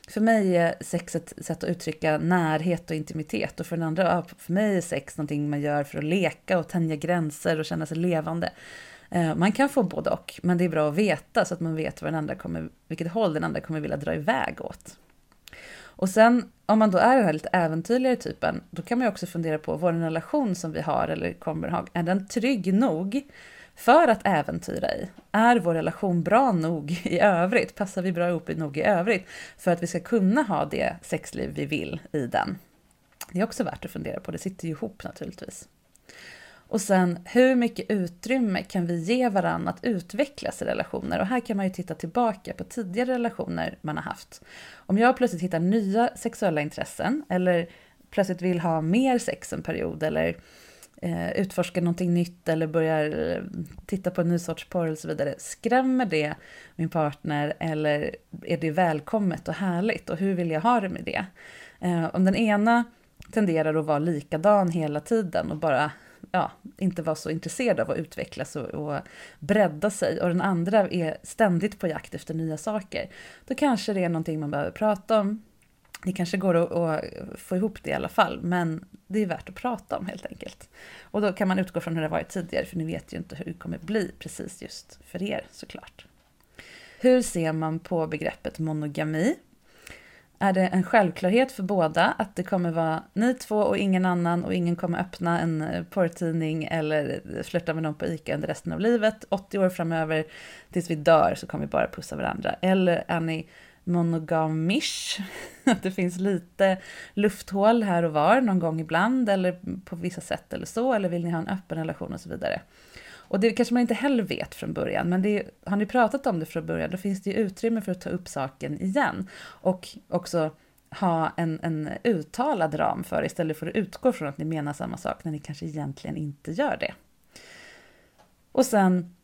för 0.09 0.21
mig 0.21 0.57
är 0.57 0.75
sex 0.81 1.17
ett 1.17 1.33
sätt 1.39 1.65
att 1.65 1.71
uttrycka 1.71 2.19
närhet 2.19 2.91
och 2.91 2.97
intimitet 2.97 3.61
och 3.61 3.67
för 3.67 3.77
den 3.77 3.87
andra, 3.87 4.25
för 4.39 4.53
mig 4.53 4.77
är 4.77 4.81
sex 4.81 5.17
någonting 5.19 5.51
man 5.51 5.61
gör 5.61 5.85
för 5.85 5.99
att 5.99 6.05
leka 6.05 6.59
och 6.59 6.69
tänja 6.69 6.97
gränser 6.97 7.59
och 7.59 7.65
känna 7.65 7.87
sig 7.87 7.97
levande. 7.97 8.53
Eh, 9.11 9.35
man 9.35 9.53
kan 9.53 9.69
få 9.69 9.83
både 9.83 10.11
och, 10.11 10.41
men 10.43 10.59
det 10.59 10.65
är 10.65 10.69
bra 10.69 10.89
att 10.89 10.95
veta 10.95 11.45
så 11.45 11.55
att 11.55 11.61
man 11.61 11.77
vet 11.77 12.03
vad 12.03 12.13
den 12.13 12.19
andra 12.19 12.35
kommer, 12.35 12.69
vilket 12.89 13.13
håll 13.13 13.35
den 13.35 13.45
andra 13.45 13.61
kommer 13.61 13.81
vilja 13.81 13.97
dra 13.97 14.15
iväg 14.15 14.61
åt. 14.61 14.97
Och 15.97 16.09
sen 16.09 16.51
om 16.67 16.79
man 16.79 16.91
då 16.91 16.99
är 16.99 17.17
den 17.17 17.25
här 17.25 17.33
lite 17.33 17.49
äventyrligare 17.49 18.17
typen, 18.17 18.63
då 18.71 18.83
kan 18.83 18.99
man 18.99 19.07
ju 19.07 19.11
också 19.11 19.27
fundera 19.27 19.59
på 19.59 19.77
vår 19.77 19.93
relation 19.93 20.55
som 20.55 20.73
vi 20.73 20.81
har 20.81 21.09
eller 21.09 21.33
kommer 21.33 21.69
ha, 21.69 21.87
är 21.93 22.03
den 22.03 22.27
trygg 22.27 22.75
nog 22.75 23.23
för 23.77 24.09
att 24.09 24.21
äventyra 24.25 24.95
i? 24.95 25.09
Är 25.33 25.59
vår 25.59 25.75
relation 25.75 26.23
bra 26.23 26.53
nog 26.53 26.91
i 27.05 27.21
övrigt? 27.21 27.75
Passar 27.75 28.03
vi 28.03 28.13
bra 28.13 28.29
ihop 28.29 28.49
nog 28.49 28.77
i 28.77 28.83
övrigt 28.83 29.27
för 29.59 29.71
att 29.71 29.83
vi 29.83 29.87
ska 29.87 30.01
kunna 30.01 30.43
ha 30.43 30.65
det 30.65 30.97
sexliv 31.03 31.51
vi 31.55 31.67
vill 31.67 32.01
i 32.13 32.27
den? 32.27 32.59
Det 33.33 33.41
är 33.41 33.45
också 33.45 33.65
värt 33.65 33.85
att 33.85 33.91
fundera 33.91 34.21
på, 34.21 34.31
det 34.31 34.39
sitter 34.39 34.65
ju 34.67 34.71
ihop 34.71 35.05
naturligtvis. 35.05 35.69
Och 36.69 36.81
sen, 36.81 37.19
hur 37.25 37.55
mycket 37.55 37.91
utrymme 37.91 38.63
kan 38.63 38.87
vi 38.87 39.01
ge 39.01 39.29
varandra 39.29 39.71
att 39.71 39.85
utvecklas 39.85 40.63
i 40.63 40.65
relationer? 40.65 41.21
Och 41.21 41.27
här 41.27 41.41
kan 41.41 41.57
man 41.57 41.67
ju 41.67 41.73
titta 41.73 41.95
tillbaka 41.95 42.53
på 42.53 42.65
tidigare 42.65 43.13
relationer 43.13 43.79
man 43.81 43.97
har 43.97 44.05
haft. 44.05 44.45
Om 44.75 44.99
jag 44.99 45.17
plötsligt 45.17 45.43
hittar 45.43 45.59
nya 45.59 46.11
sexuella 46.17 46.61
intressen, 46.61 47.25
eller 47.29 47.69
plötsligt 48.11 48.43
vill 48.43 48.61
ha 48.61 48.81
mer 48.81 49.19
sex 49.19 49.53
en 49.53 49.63
period, 49.63 50.03
eller 50.03 50.37
eh, 51.03 51.31
utforskar 51.33 51.83
någonting 51.83 52.15
nytt, 52.15 52.49
eller 52.49 52.67
börjar 52.67 53.31
eh, 53.31 53.43
titta 53.87 54.11
på 54.11 54.21
en 54.21 54.29
ny 54.29 54.39
sorts 54.39 54.69
porr 54.69 54.91
och 54.91 54.99
så 54.99 55.09
vidare. 55.09 55.35
Skrämmer 55.39 56.07
det 56.07 56.35
min 56.77 56.89
partner, 56.89 57.55
eller 57.59 58.17
är 58.43 58.57
det 58.57 58.71
välkommet 58.71 59.49
och 59.49 59.55
härligt? 59.55 60.11
Och 60.11 60.17
hur 60.17 60.35
vill 60.35 60.51
jag 60.51 60.61
ha 60.61 60.81
det 60.81 60.89
med 60.89 61.05
det? 61.05 61.25
Eh, 61.81 62.15
om 62.15 62.25
den 62.25 62.37
ena 62.37 62.85
tenderar 63.31 63.75
att 63.75 63.85
vara 63.85 63.99
likadan 63.99 64.71
hela 64.71 65.01
tiden 65.01 65.51
och 65.51 65.57
bara 65.57 65.91
ja, 66.33 66.51
inte 66.79 67.03
vara 67.03 67.17
så 67.17 67.31
intresserad 67.31 67.81
av 67.81 67.91
att 67.91 67.99
utvecklas 67.99 68.57
och, 68.57 68.69
och 68.69 69.01
bredda 69.39 69.91
sig 69.91 70.21
och 70.21 70.29
den 70.29 70.41
andra 70.41 70.89
är 70.89 71.17
ständigt 71.23 71.79
på 71.79 71.89
jakt 71.89 72.15
efter 72.15 72.35
nya 72.35 72.57
saker, 72.57 73.11
då 73.47 73.55
kanske 73.55 73.93
det 73.93 74.05
är 74.05 74.09
någonting 74.09 74.41
man 74.41 74.51
behöver 74.51 74.71
prata 74.71 75.21
om. 75.21 75.43
Det 76.05 76.13
kanske 76.13 76.37
går 76.37 76.55
att, 76.55 76.73
att 76.73 77.41
få 77.41 77.57
ihop 77.57 77.79
det 77.83 77.91
i 77.91 77.93
alla 77.93 78.09
fall, 78.09 78.41
men 78.43 78.85
det 79.07 79.23
är 79.23 79.27
värt 79.27 79.49
att 79.49 79.55
prata 79.55 79.99
om 79.99 80.07
helt 80.07 80.27
enkelt. 80.27 80.69
Och 81.03 81.21
då 81.21 81.33
kan 81.33 81.49
man 81.49 81.59
utgå 81.59 81.81
från 81.81 81.95
hur 81.95 82.03
det 82.03 82.09
varit 82.09 82.29
tidigare, 82.29 82.65
för 82.65 82.77
ni 82.77 82.85
vet 82.85 83.13
ju 83.13 83.17
inte 83.17 83.37
hur 83.37 83.45
det 83.45 83.53
kommer 83.53 83.79
bli 83.79 84.13
precis 84.19 84.63
just 84.63 84.99
för 85.05 85.23
er 85.23 85.47
såklart. 85.51 86.07
Hur 87.01 87.23
ser 87.23 87.53
man 87.53 87.79
på 87.79 88.07
begreppet 88.07 88.59
monogami? 88.59 89.37
är 90.39 90.53
det 90.53 90.67
en 90.67 90.83
självklarhet 90.83 91.53
för 91.53 91.63
båda 91.63 92.15
att 92.19 92.37
det 92.37 92.43
kommer 92.43 92.71
vara 92.71 93.03
ni 93.13 93.35
två 93.35 93.57
och 93.59 93.79
ingen 93.79 94.07
annan 94.07 94.45
och 94.45 94.55
ingen 94.55 94.77
kommer 94.77 94.99
öppna 94.99 95.41
en 95.41 95.63
eh, 95.63 95.85
porrtidning 95.85 96.65
eller 96.65 97.21
eh, 97.37 97.43
flirta 97.43 97.75
med 97.75 97.83
någon 97.83 97.95
på 97.95 98.07
ICA 98.07 98.35
under 98.35 98.49
resten 98.49 98.73
av 98.73 98.81
livet. 98.81 99.25
80 99.29 99.59
år 99.59 99.69
framöver 99.69 100.25
tills 100.73 100.91
vi 100.91 100.95
dör 100.95 101.35
så 101.37 101.47
kommer 101.47 101.67
vi 101.67 101.71
bara 101.71 101.89
pussa 101.89 102.17
varandra. 102.17 102.57
Eller 102.61 103.05
är 103.09 103.21
ni 103.21 103.47
monogamish, 103.85 105.21
att 105.65 105.83
det 105.83 105.91
finns 105.91 106.17
lite 106.17 106.79
lufthål 107.15 107.83
här 107.83 108.03
och 108.03 108.13
var 108.13 108.41
någon 108.41 108.59
gång 108.59 108.81
ibland 108.81 109.29
eller 109.29 109.61
på 109.85 109.97
vissa 109.97 110.21
sätt 110.21 110.53
eller 110.53 110.67
så, 110.67 110.93
eller 110.93 111.09
vill 111.09 111.25
ni 111.25 111.31
ha 111.31 111.39
en 111.39 111.49
öppen 111.49 111.79
relation 111.79 112.13
och 112.13 112.21
så 112.21 112.29
vidare. 112.29 112.61
Och 113.27 113.41
det 113.41 113.51
kanske 113.51 113.75
man 113.75 113.81
inte 113.81 113.95
heller 113.95 114.23
vet 114.23 114.55
från 114.55 114.73
början, 114.73 115.09
men 115.09 115.23
det, 115.23 115.51
har 115.65 115.77
ni 115.77 115.87
pratat 115.87 116.27
om 116.27 116.41
det 116.41 116.47
från 116.47 116.67
början, 116.67 116.91
då 116.91 116.97
finns 116.97 117.23
det 117.23 117.31
ju 117.31 117.37
utrymme 117.37 117.81
för 117.81 117.93
att 117.93 118.01
ta 118.01 118.11
upp 118.11 118.29
saken 118.29 118.81
igen. 118.81 119.29
Och 119.43 119.89
också 120.09 120.51
ha 120.91 121.33
en, 121.37 121.61
en 121.63 121.91
uttalad 122.05 122.79
ram 122.79 123.05
för 123.05 123.25
istället 123.25 123.59
för 123.59 123.67
att 123.67 123.75
utgå 123.77 124.13
från 124.13 124.29
att 124.29 124.39
ni 124.39 124.45
menar 124.45 124.73
samma 124.73 124.97
sak 124.97 125.25
när 125.25 125.33
ni 125.33 125.39
kanske 125.39 125.67
egentligen 125.67 126.17
inte 126.17 126.53
gör 126.53 126.77
det. 126.81 126.95
Och 128.53 128.67
sen 128.67 129.15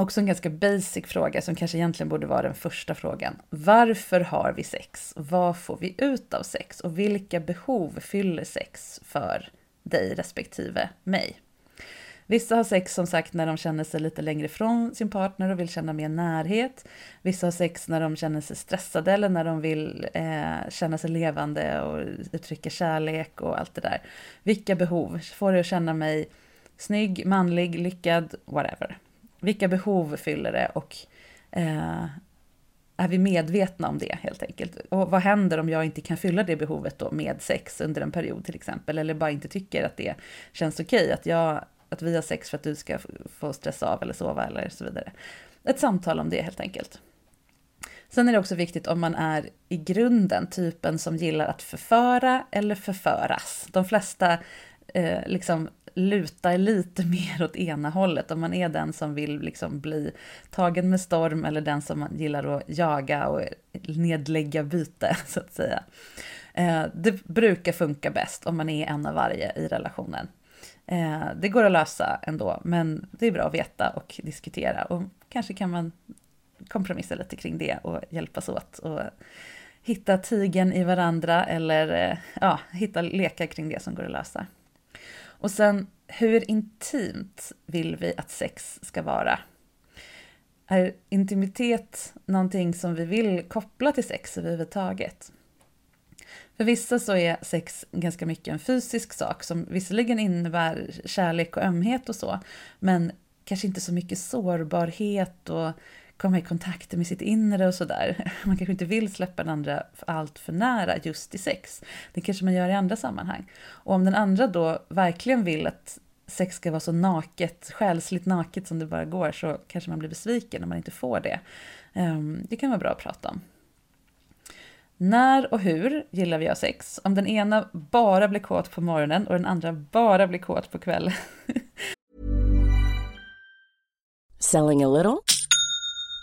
också 0.00 0.20
en 0.20 0.26
ganska 0.26 0.50
basic 0.50 1.06
fråga 1.06 1.42
som 1.42 1.54
kanske 1.54 1.78
egentligen 1.78 2.08
borde 2.08 2.26
vara 2.26 2.42
den 2.42 2.54
första 2.54 2.94
frågan. 2.94 3.36
Varför 3.50 4.20
har 4.20 4.52
vi 4.56 4.64
sex? 4.64 5.12
Vad 5.16 5.56
får 5.56 5.78
vi 5.80 5.94
ut 5.98 6.34
av 6.34 6.42
sex? 6.42 6.80
Och 6.80 6.98
vilka 6.98 7.40
behov 7.40 7.98
fyller 8.00 8.44
sex 8.44 9.00
för 9.04 9.48
dig 9.82 10.14
respektive 10.14 10.88
mig? 11.04 11.40
Vissa 12.26 12.56
har 12.56 12.64
sex 12.64 12.94
som 12.94 13.06
sagt 13.06 13.32
när 13.32 13.46
de 13.46 13.56
känner 13.56 13.84
sig 13.84 14.00
lite 14.00 14.22
längre 14.22 14.46
ifrån 14.46 14.94
sin 14.94 15.10
partner 15.10 15.50
och 15.50 15.60
vill 15.60 15.68
känna 15.68 15.92
mer 15.92 16.08
närhet. 16.08 16.84
Vissa 17.22 17.46
har 17.46 17.52
sex 17.52 17.88
när 17.88 18.00
de 18.00 18.16
känner 18.16 18.40
sig 18.40 18.56
stressade 18.56 19.12
eller 19.12 19.28
när 19.28 19.44
de 19.44 19.60
vill 19.60 20.06
eh, 20.14 20.68
känna 20.68 20.98
sig 20.98 21.10
levande 21.10 21.80
och 21.82 22.04
uttrycka 22.32 22.70
kärlek 22.70 23.40
och 23.40 23.58
allt 23.58 23.74
det 23.74 23.80
där. 23.80 24.02
Vilka 24.42 24.74
behov 24.74 25.18
får 25.18 25.52
det 25.52 25.60
att 25.60 25.66
känna 25.66 25.94
mig 25.94 26.28
snygg, 26.76 27.26
manlig, 27.26 27.78
lyckad, 27.78 28.34
whatever. 28.44 28.98
Vilka 29.40 29.68
behov 29.68 30.16
fyller 30.16 30.52
det 30.52 30.70
och 30.74 30.96
eh, 31.50 32.04
är 32.96 33.08
vi 33.08 33.18
medvetna 33.18 33.88
om 33.88 33.98
det 33.98 34.18
helt 34.22 34.42
enkelt? 34.42 34.76
Och 34.88 35.10
vad 35.10 35.20
händer 35.20 35.58
om 35.58 35.68
jag 35.68 35.84
inte 35.84 36.00
kan 36.00 36.16
fylla 36.16 36.42
det 36.42 36.56
behovet 36.56 36.98
då 36.98 37.10
med 37.10 37.42
sex 37.42 37.80
under 37.80 38.00
en 38.00 38.12
period 38.12 38.44
till 38.44 38.54
exempel, 38.54 38.98
eller 38.98 39.14
bara 39.14 39.30
inte 39.30 39.48
tycker 39.48 39.84
att 39.84 39.96
det 39.96 40.14
känns 40.52 40.80
okej, 40.80 41.02
okay, 41.02 41.12
att 41.12 41.26
jag 41.26 41.64
att 41.90 42.02
vi 42.02 42.14
har 42.14 42.22
sex 42.22 42.50
för 42.50 42.56
att 42.56 42.62
du 42.62 42.74
ska 42.74 42.98
få 43.38 43.52
stressa 43.52 43.86
av 43.86 44.02
eller 44.02 44.12
sova 44.12 44.46
eller 44.46 44.68
så 44.68 44.84
vidare. 44.84 45.12
Ett 45.64 45.80
samtal 45.80 46.20
om 46.20 46.30
det 46.30 46.42
helt 46.42 46.60
enkelt. 46.60 47.00
Sen 48.08 48.28
är 48.28 48.32
det 48.32 48.38
också 48.38 48.54
viktigt 48.54 48.86
om 48.86 49.00
man 49.00 49.14
är 49.14 49.48
i 49.68 49.76
grunden 49.76 50.46
typen 50.46 50.98
som 50.98 51.16
gillar 51.16 51.46
att 51.46 51.62
förföra 51.62 52.46
eller 52.50 52.74
förföras. 52.74 53.68
De 53.70 53.84
flesta 53.84 54.38
eh, 54.94 55.26
liksom 55.26 55.68
lutar 55.94 56.58
lite 56.58 57.04
mer 57.06 57.44
åt 57.44 57.56
ena 57.56 57.90
hållet. 57.90 58.30
Om 58.30 58.40
man 58.40 58.54
är 58.54 58.68
den 58.68 58.92
som 58.92 59.14
vill 59.14 59.40
liksom 59.40 59.80
bli 59.80 60.10
tagen 60.50 60.90
med 60.90 61.00
storm 61.00 61.44
eller 61.44 61.60
den 61.60 61.82
som 61.82 62.08
gillar 62.16 62.44
att 62.44 62.62
jaga 62.66 63.28
och 63.28 63.42
nedlägga 63.88 64.62
byte, 64.62 65.16
så 65.26 65.40
att 65.40 65.52
säga. 65.52 65.82
Eh, 66.54 66.82
det 66.94 67.24
brukar 67.24 67.72
funka 67.72 68.10
bäst 68.10 68.46
om 68.46 68.56
man 68.56 68.68
är 68.68 68.86
en 68.86 69.06
av 69.06 69.14
varje 69.14 69.52
i 69.56 69.68
relationen. 69.68 70.28
Eh, 70.86 71.26
det 71.40 71.48
går 71.48 71.64
att 71.64 71.72
lösa 71.72 72.20
ändå, 72.22 72.60
men 72.64 73.08
det 73.12 73.26
är 73.26 73.32
bra 73.32 73.42
att 73.42 73.54
veta 73.54 73.90
och 73.90 74.20
diskutera. 74.22 74.84
Och 74.84 75.02
kanske 75.28 75.54
kan 75.54 75.70
man 75.70 75.92
kompromissa 76.68 77.14
lite 77.14 77.36
kring 77.36 77.58
det 77.58 77.78
och 77.82 78.00
hjälpas 78.10 78.48
åt 78.48 78.78
och 78.78 79.00
hitta 79.82 80.18
tigen 80.18 80.72
i 80.72 80.84
varandra 80.84 81.44
eller 81.44 82.10
eh, 82.10 82.18
ja, 82.40 82.58
hitta 82.72 83.02
lekar 83.02 83.46
kring 83.46 83.68
det 83.68 83.82
som 83.82 83.94
går 83.94 84.04
att 84.04 84.10
lösa. 84.10 84.46
Och 85.40 85.50
sen, 85.50 85.86
hur 86.06 86.50
intimt 86.50 87.52
vill 87.66 87.96
vi 87.96 88.14
att 88.16 88.30
sex 88.30 88.78
ska 88.82 89.02
vara? 89.02 89.38
Är 90.66 90.94
intimitet 91.08 92.14
någonting 92.26 92.74
som 92.74 92.94
vi 92.94 93.04
vill 93.04 93.42
koppla 93.48 93.92
till 93.92 94.04
sex 94.04 94.38
överhuvudtaget? 94.38 95.32
För 96.56 96.64
vissa 96.64 96.98
så 96.98 97.16
är 97.16 97.36
sex 97.42 97.84
ganska 97.92 98.26
mycket 98.26 98.52
en 98.52 98.58
fysisk 98.58 99.12
sak 99.12 99.44
som 99.44 99.66
visserligen 99.70 100.18
innebär 100.18 100.90
kärlek 101.04 101.56
och 101.56 101.62
ömhet 101.62 102.08
och 102.08 102.16
så, 102.16 102.40
men 102.78 103.12
kanske 103.44 103.66
inte 103.66 103.80
så 103.80 103.92
mycket 103.92 104.18
sårbarhet 104.18 105.48
och 105.48 105.72
komma 106.20 106.38
i 106.38 106.42
kontakt 106.42 106.92
med 106.92 107.06
sitt 107.06 107.22
inre 107.22 107.66
och 107.66 107.74
sådär. 107.74 108.32
Man 108.44 108.56
kanske 108.56 108.72
inte 108.72 108.84
vill 108.84 109.14
släppa 109.14 109.42
den 109.42 109.52
andra 109.52 109.82
allt 110.06 110.38
för 110.38 110.52
nära 110.52 110.96
just 111.02 111.34
i 111.34 111.38
sex. 111.38 111.82
Det 112.12 112.20
kanske 112.20 112.44
man 112.44 112.54
gör 112.54 112.68
i 112.68 112.72
andra 112.72 112.96
sammanhang. 112.96 113.50
Och 113.62 113.94
om 113.94 114.04
den 114.04 114.14
andra 114.14 114.46
då 114.46 114.78
verkligen 114.88 115.44
vill 115.44 115.66
att 115.66 115.98
sex 116.26 116.56
ska 116.56 116.70
vara 116.70 116.80
så 116.80 116.92
naket, 116.92 117.70
själsligt 117.74 118.26
naket 118.26 118.66
som 118.66 118.78
det 118.78 118.86
bara 118.86 119.04
går, 119.04 119.32
så 119.32 119.58
kanske 119.66 119.90
man 119.90 119.98
blir 119.98 120.08
besviken 120.08 120.60
när 120.60 120.68
man 120.68 120.78
inte 120.78 120.90
får 120.90 121.20
det. 121.20 121.40
Ehm, 121.92 122.46
det 122.48 122.56
kan 122.56 122.70
vara 122.70 122.78
bra 122.78 122.90
att 122.90 122.98
prata 122.98 123.28
om. 123.28 123.40
När 124.96 125.54
och 125.54 125.60
hur 125.60 126.04
gillar 126.10 126.38
vi 126.38 126.48
att 126.48 126.50
ha 126.50 126.60
sex? 126.60 127.00
Om 127.04 127.14
den 127.14 127.26
ena 127.26 127.68
bara 127.72 128.28
blir 128.28 128.40
kåt 128.40 128.70
på 128.70 128.80
morgonen 128.80 129.26
och 129.26 129.34
den 129.34 129.46
andra 129.46 129.72
bara 129.72 130.26
blir 130.26 130.38
kåt 130.38 130.70
på 130.70 130.78
kvällen. 130.78 131.12
Selling 134.38 134.84
a 134.84 134.88
little 134.88 135.39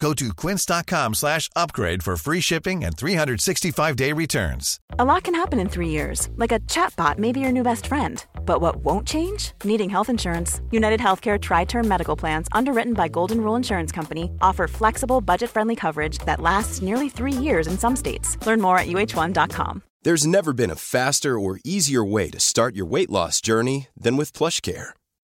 Go 0.00 0.12
to 0.14 0.32
quince.com 0.34 1.14
slash 1.14 1.48
upgrade 1.56 2.02
for 2.02 2.16
free 2.16 2.40
shipping 2.40 2.84
and 2.84 2.96
365-day 2.96 4.12
returns. 4.12 4.78
A 4.98 5.04
lot 5.04 5.24
can 5.24 5.34
happen 5.34 5.58
in 5.58 5.68
three 5.68 5.88
years, 5.88 6.28
like 6.36 6.52
a 6.52 6.60
chatbot 6.60 7.18
may 7.18 7.32
be 7.32 7.40
your 7.40 7.52
new 7.52 7.62
best 7.62 7.86
friend. 7.86 8.24
But 8.44 8.60
what 8.60 8.76
won't 8.76 9.06
change? 9.08 9.52
Needing 9.64 9.88
health 9.90 10.10
insurance. 10.10 10.60
United 10.70 11.00
Healthcare 11.00 11.40
Tri 11.40 11.64
Term 11.64 11.88
Medical 11.88 12.14
Plans, 12.14 12.48
underwritten 12.52 12.92
by 12.92 13.08
Golden 13.08 13.40
Rule 13.40 13.56
Insurance 13.56 13.90
Company, 13.90 14.30
offer 14.42 14.68
flexible, 14.68 15.20
budget 15.20 15.50
friendly 15.50 15.76
coverage 15.76 16.18
that 16.18 16.40
lasts 16.40 16.82
nearly 16.82 17.08
three 17.08 17.32
years 17.32 17.66
in 17.66 17.78
some 17.78 17.96
states. 17.96 18.36
Learn 18.46 18.60
more 18.60 18.78
at 18.78 18.86
uh1.com. 18.88 19.82
There's 20.02 20.26
never 20.26 20.52
been 20.52 20.70
a 20.70 20.76
faster 20.76 21.38
or 21.38 21.58
easier 21.64 22.04
way 22.04 22.30
to 22.30 22.38
start 22.38 22.76
your 22.76 22.86
weight 22.86 23.10
loss 23.10 23.40
journey 23.40 23.88
than 23.96 24.16
with 24.16 24.32
PlushCare. 24.32 24.90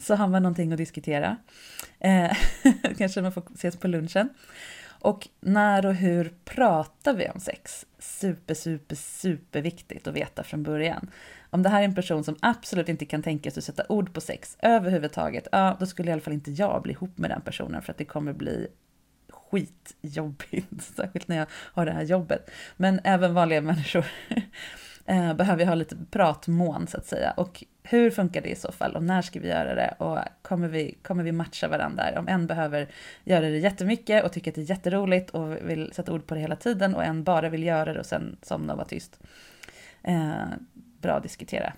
Så 0.00 0.14
har 0.14 0.28
man 0.28 0.42
någonting 0.42 0.72
att 0.72 0.78
diskutera. 0.78 1.36
Eh, 2.00 2.36
kanske 2.98 3.22
man 3.22 3.32
får 3.32 3.42
ses 3.54 3.76
på 3.76 3.88
lunchen. 3.88 4.28
Och 5.04 5.28
när 5.40 5.86
och 5.86 5.94
hur 5.94 6.34
pratar 6.44 7.14
vi 7.14 7.28
om 7.28 7.40
sex? 7.40 7.86
Super, 7.98 8.54
super, 8.54 8.96
super 8.96 9.62
viktigt 9.62 10.06
att 10.06 10.14
veta 10.14 10.42
från 10.42 10.62
början. 10.62 11.10
Om 11.50 11.62
det 11.62 11.68
här 11.68 11.80
är 11.80 11.84
en 11.84 11.94
person 11.94 12.24
som 12.24 12.36
absolut 12.42 12.88
inte 12.88 13.04
kan 13.04 13.22
tänka 13.22 13.50
sig 13.50 13.60
att 13.60 13.64
sätta 13.64 13.84
ord 13.88 14.14
på 14.14 14.20
sex 14.20 14.56
överhuvudtaget, 14.62 15.48
ja, 15.52 15.76
då 15.80 15.86
skulle 15.86 16.10
i 16.10 16.12
alla 16.12 16.22
fall 16.22 16.34
inte 16.34 16.50
jag 16.50 16.82
bli 16.82 16.92
ihop 16.92 17.18
med 17.18 17.30
den 17.30 17.40
personen 17.40 17.82
för 17.82 17.92
att 17.92 17.98
det 17.98 18.04
kommer 18.04 18.32
bli 18.32 18.66
skitjobbigt, 19.28 20.82
särskilt 20.96 21.28
när 21.28 21.36
jag 21.36 21.46
har 21.52 21.86
det 21.86 21.92
här 21.92 22.02
jobbet. 22.02 22.50
Men 22.76 23.00
även 23.04 23.34
vanliga 23.34 23.60
människor 23.60 24.04
eh, 24.28 25.16
behöver 25.16 25.34
behöver 25.34 25.66
ha 25.66 25.74
lite 25.74 25.96
pratmån 26.10 26.86
så 26.86 26.96
att 26.96 27.06
säga. 27.06 27.30
Och 27.30 27.64
hur 27.86 28.10
funkar 28.10 28.40
det 28.40 28.48
i 28.48 28.56
så 28.56 28.72
fall 28.72 28.96
och 28.96 29.02
när 29.02 29.22
ska 29.22 29.40
vi 29.40 29.48
göra 29.48 29.74
det 29.74 29.94
och 29.98 30.18
kommer 30.42 30.68
vi, 30.68 30.98
kommer 31.02 31.24
vi 31.24 31.32
matcha 31.32 31.68
varandra? 31.68 32.18
Om 32.18 32.28
en 32.28 32.46
behöver 32.46 32.88
göra 33.24 33.40
det 33.40 33.58
jättemycket 33.58 34.24
och 34.24 34.32
tycker 34.32 34.50
att 34.50 34.54
det 34.54 34.60
är 34.60 34.70
jätteroligt 34.70 35.30
och 35.30 35.70
vill 35.70 35.92
sätta 35.92 36.12
ord 36.12 36.26
på 36.26 36.34
det 36.34 36.40
hela 36.40 36.56
tiden 36.56 36.94
och 36.94 37.04
en 37.04 37.24
bara 37.24 37.48
vill 37.48 37.62
göra 37.62 37.92
det 37.92 38.00
och 38.00 38.06
sen 38.06 38.36
somna 38.42 38.72
och 38.72 38.76
vara 38.76 38.88
tyst. 38.88 39.20
Eh, 40.02 40.44
bra 40.74 41.12
att 41.12 41.22
diskutera. 41.22 41.72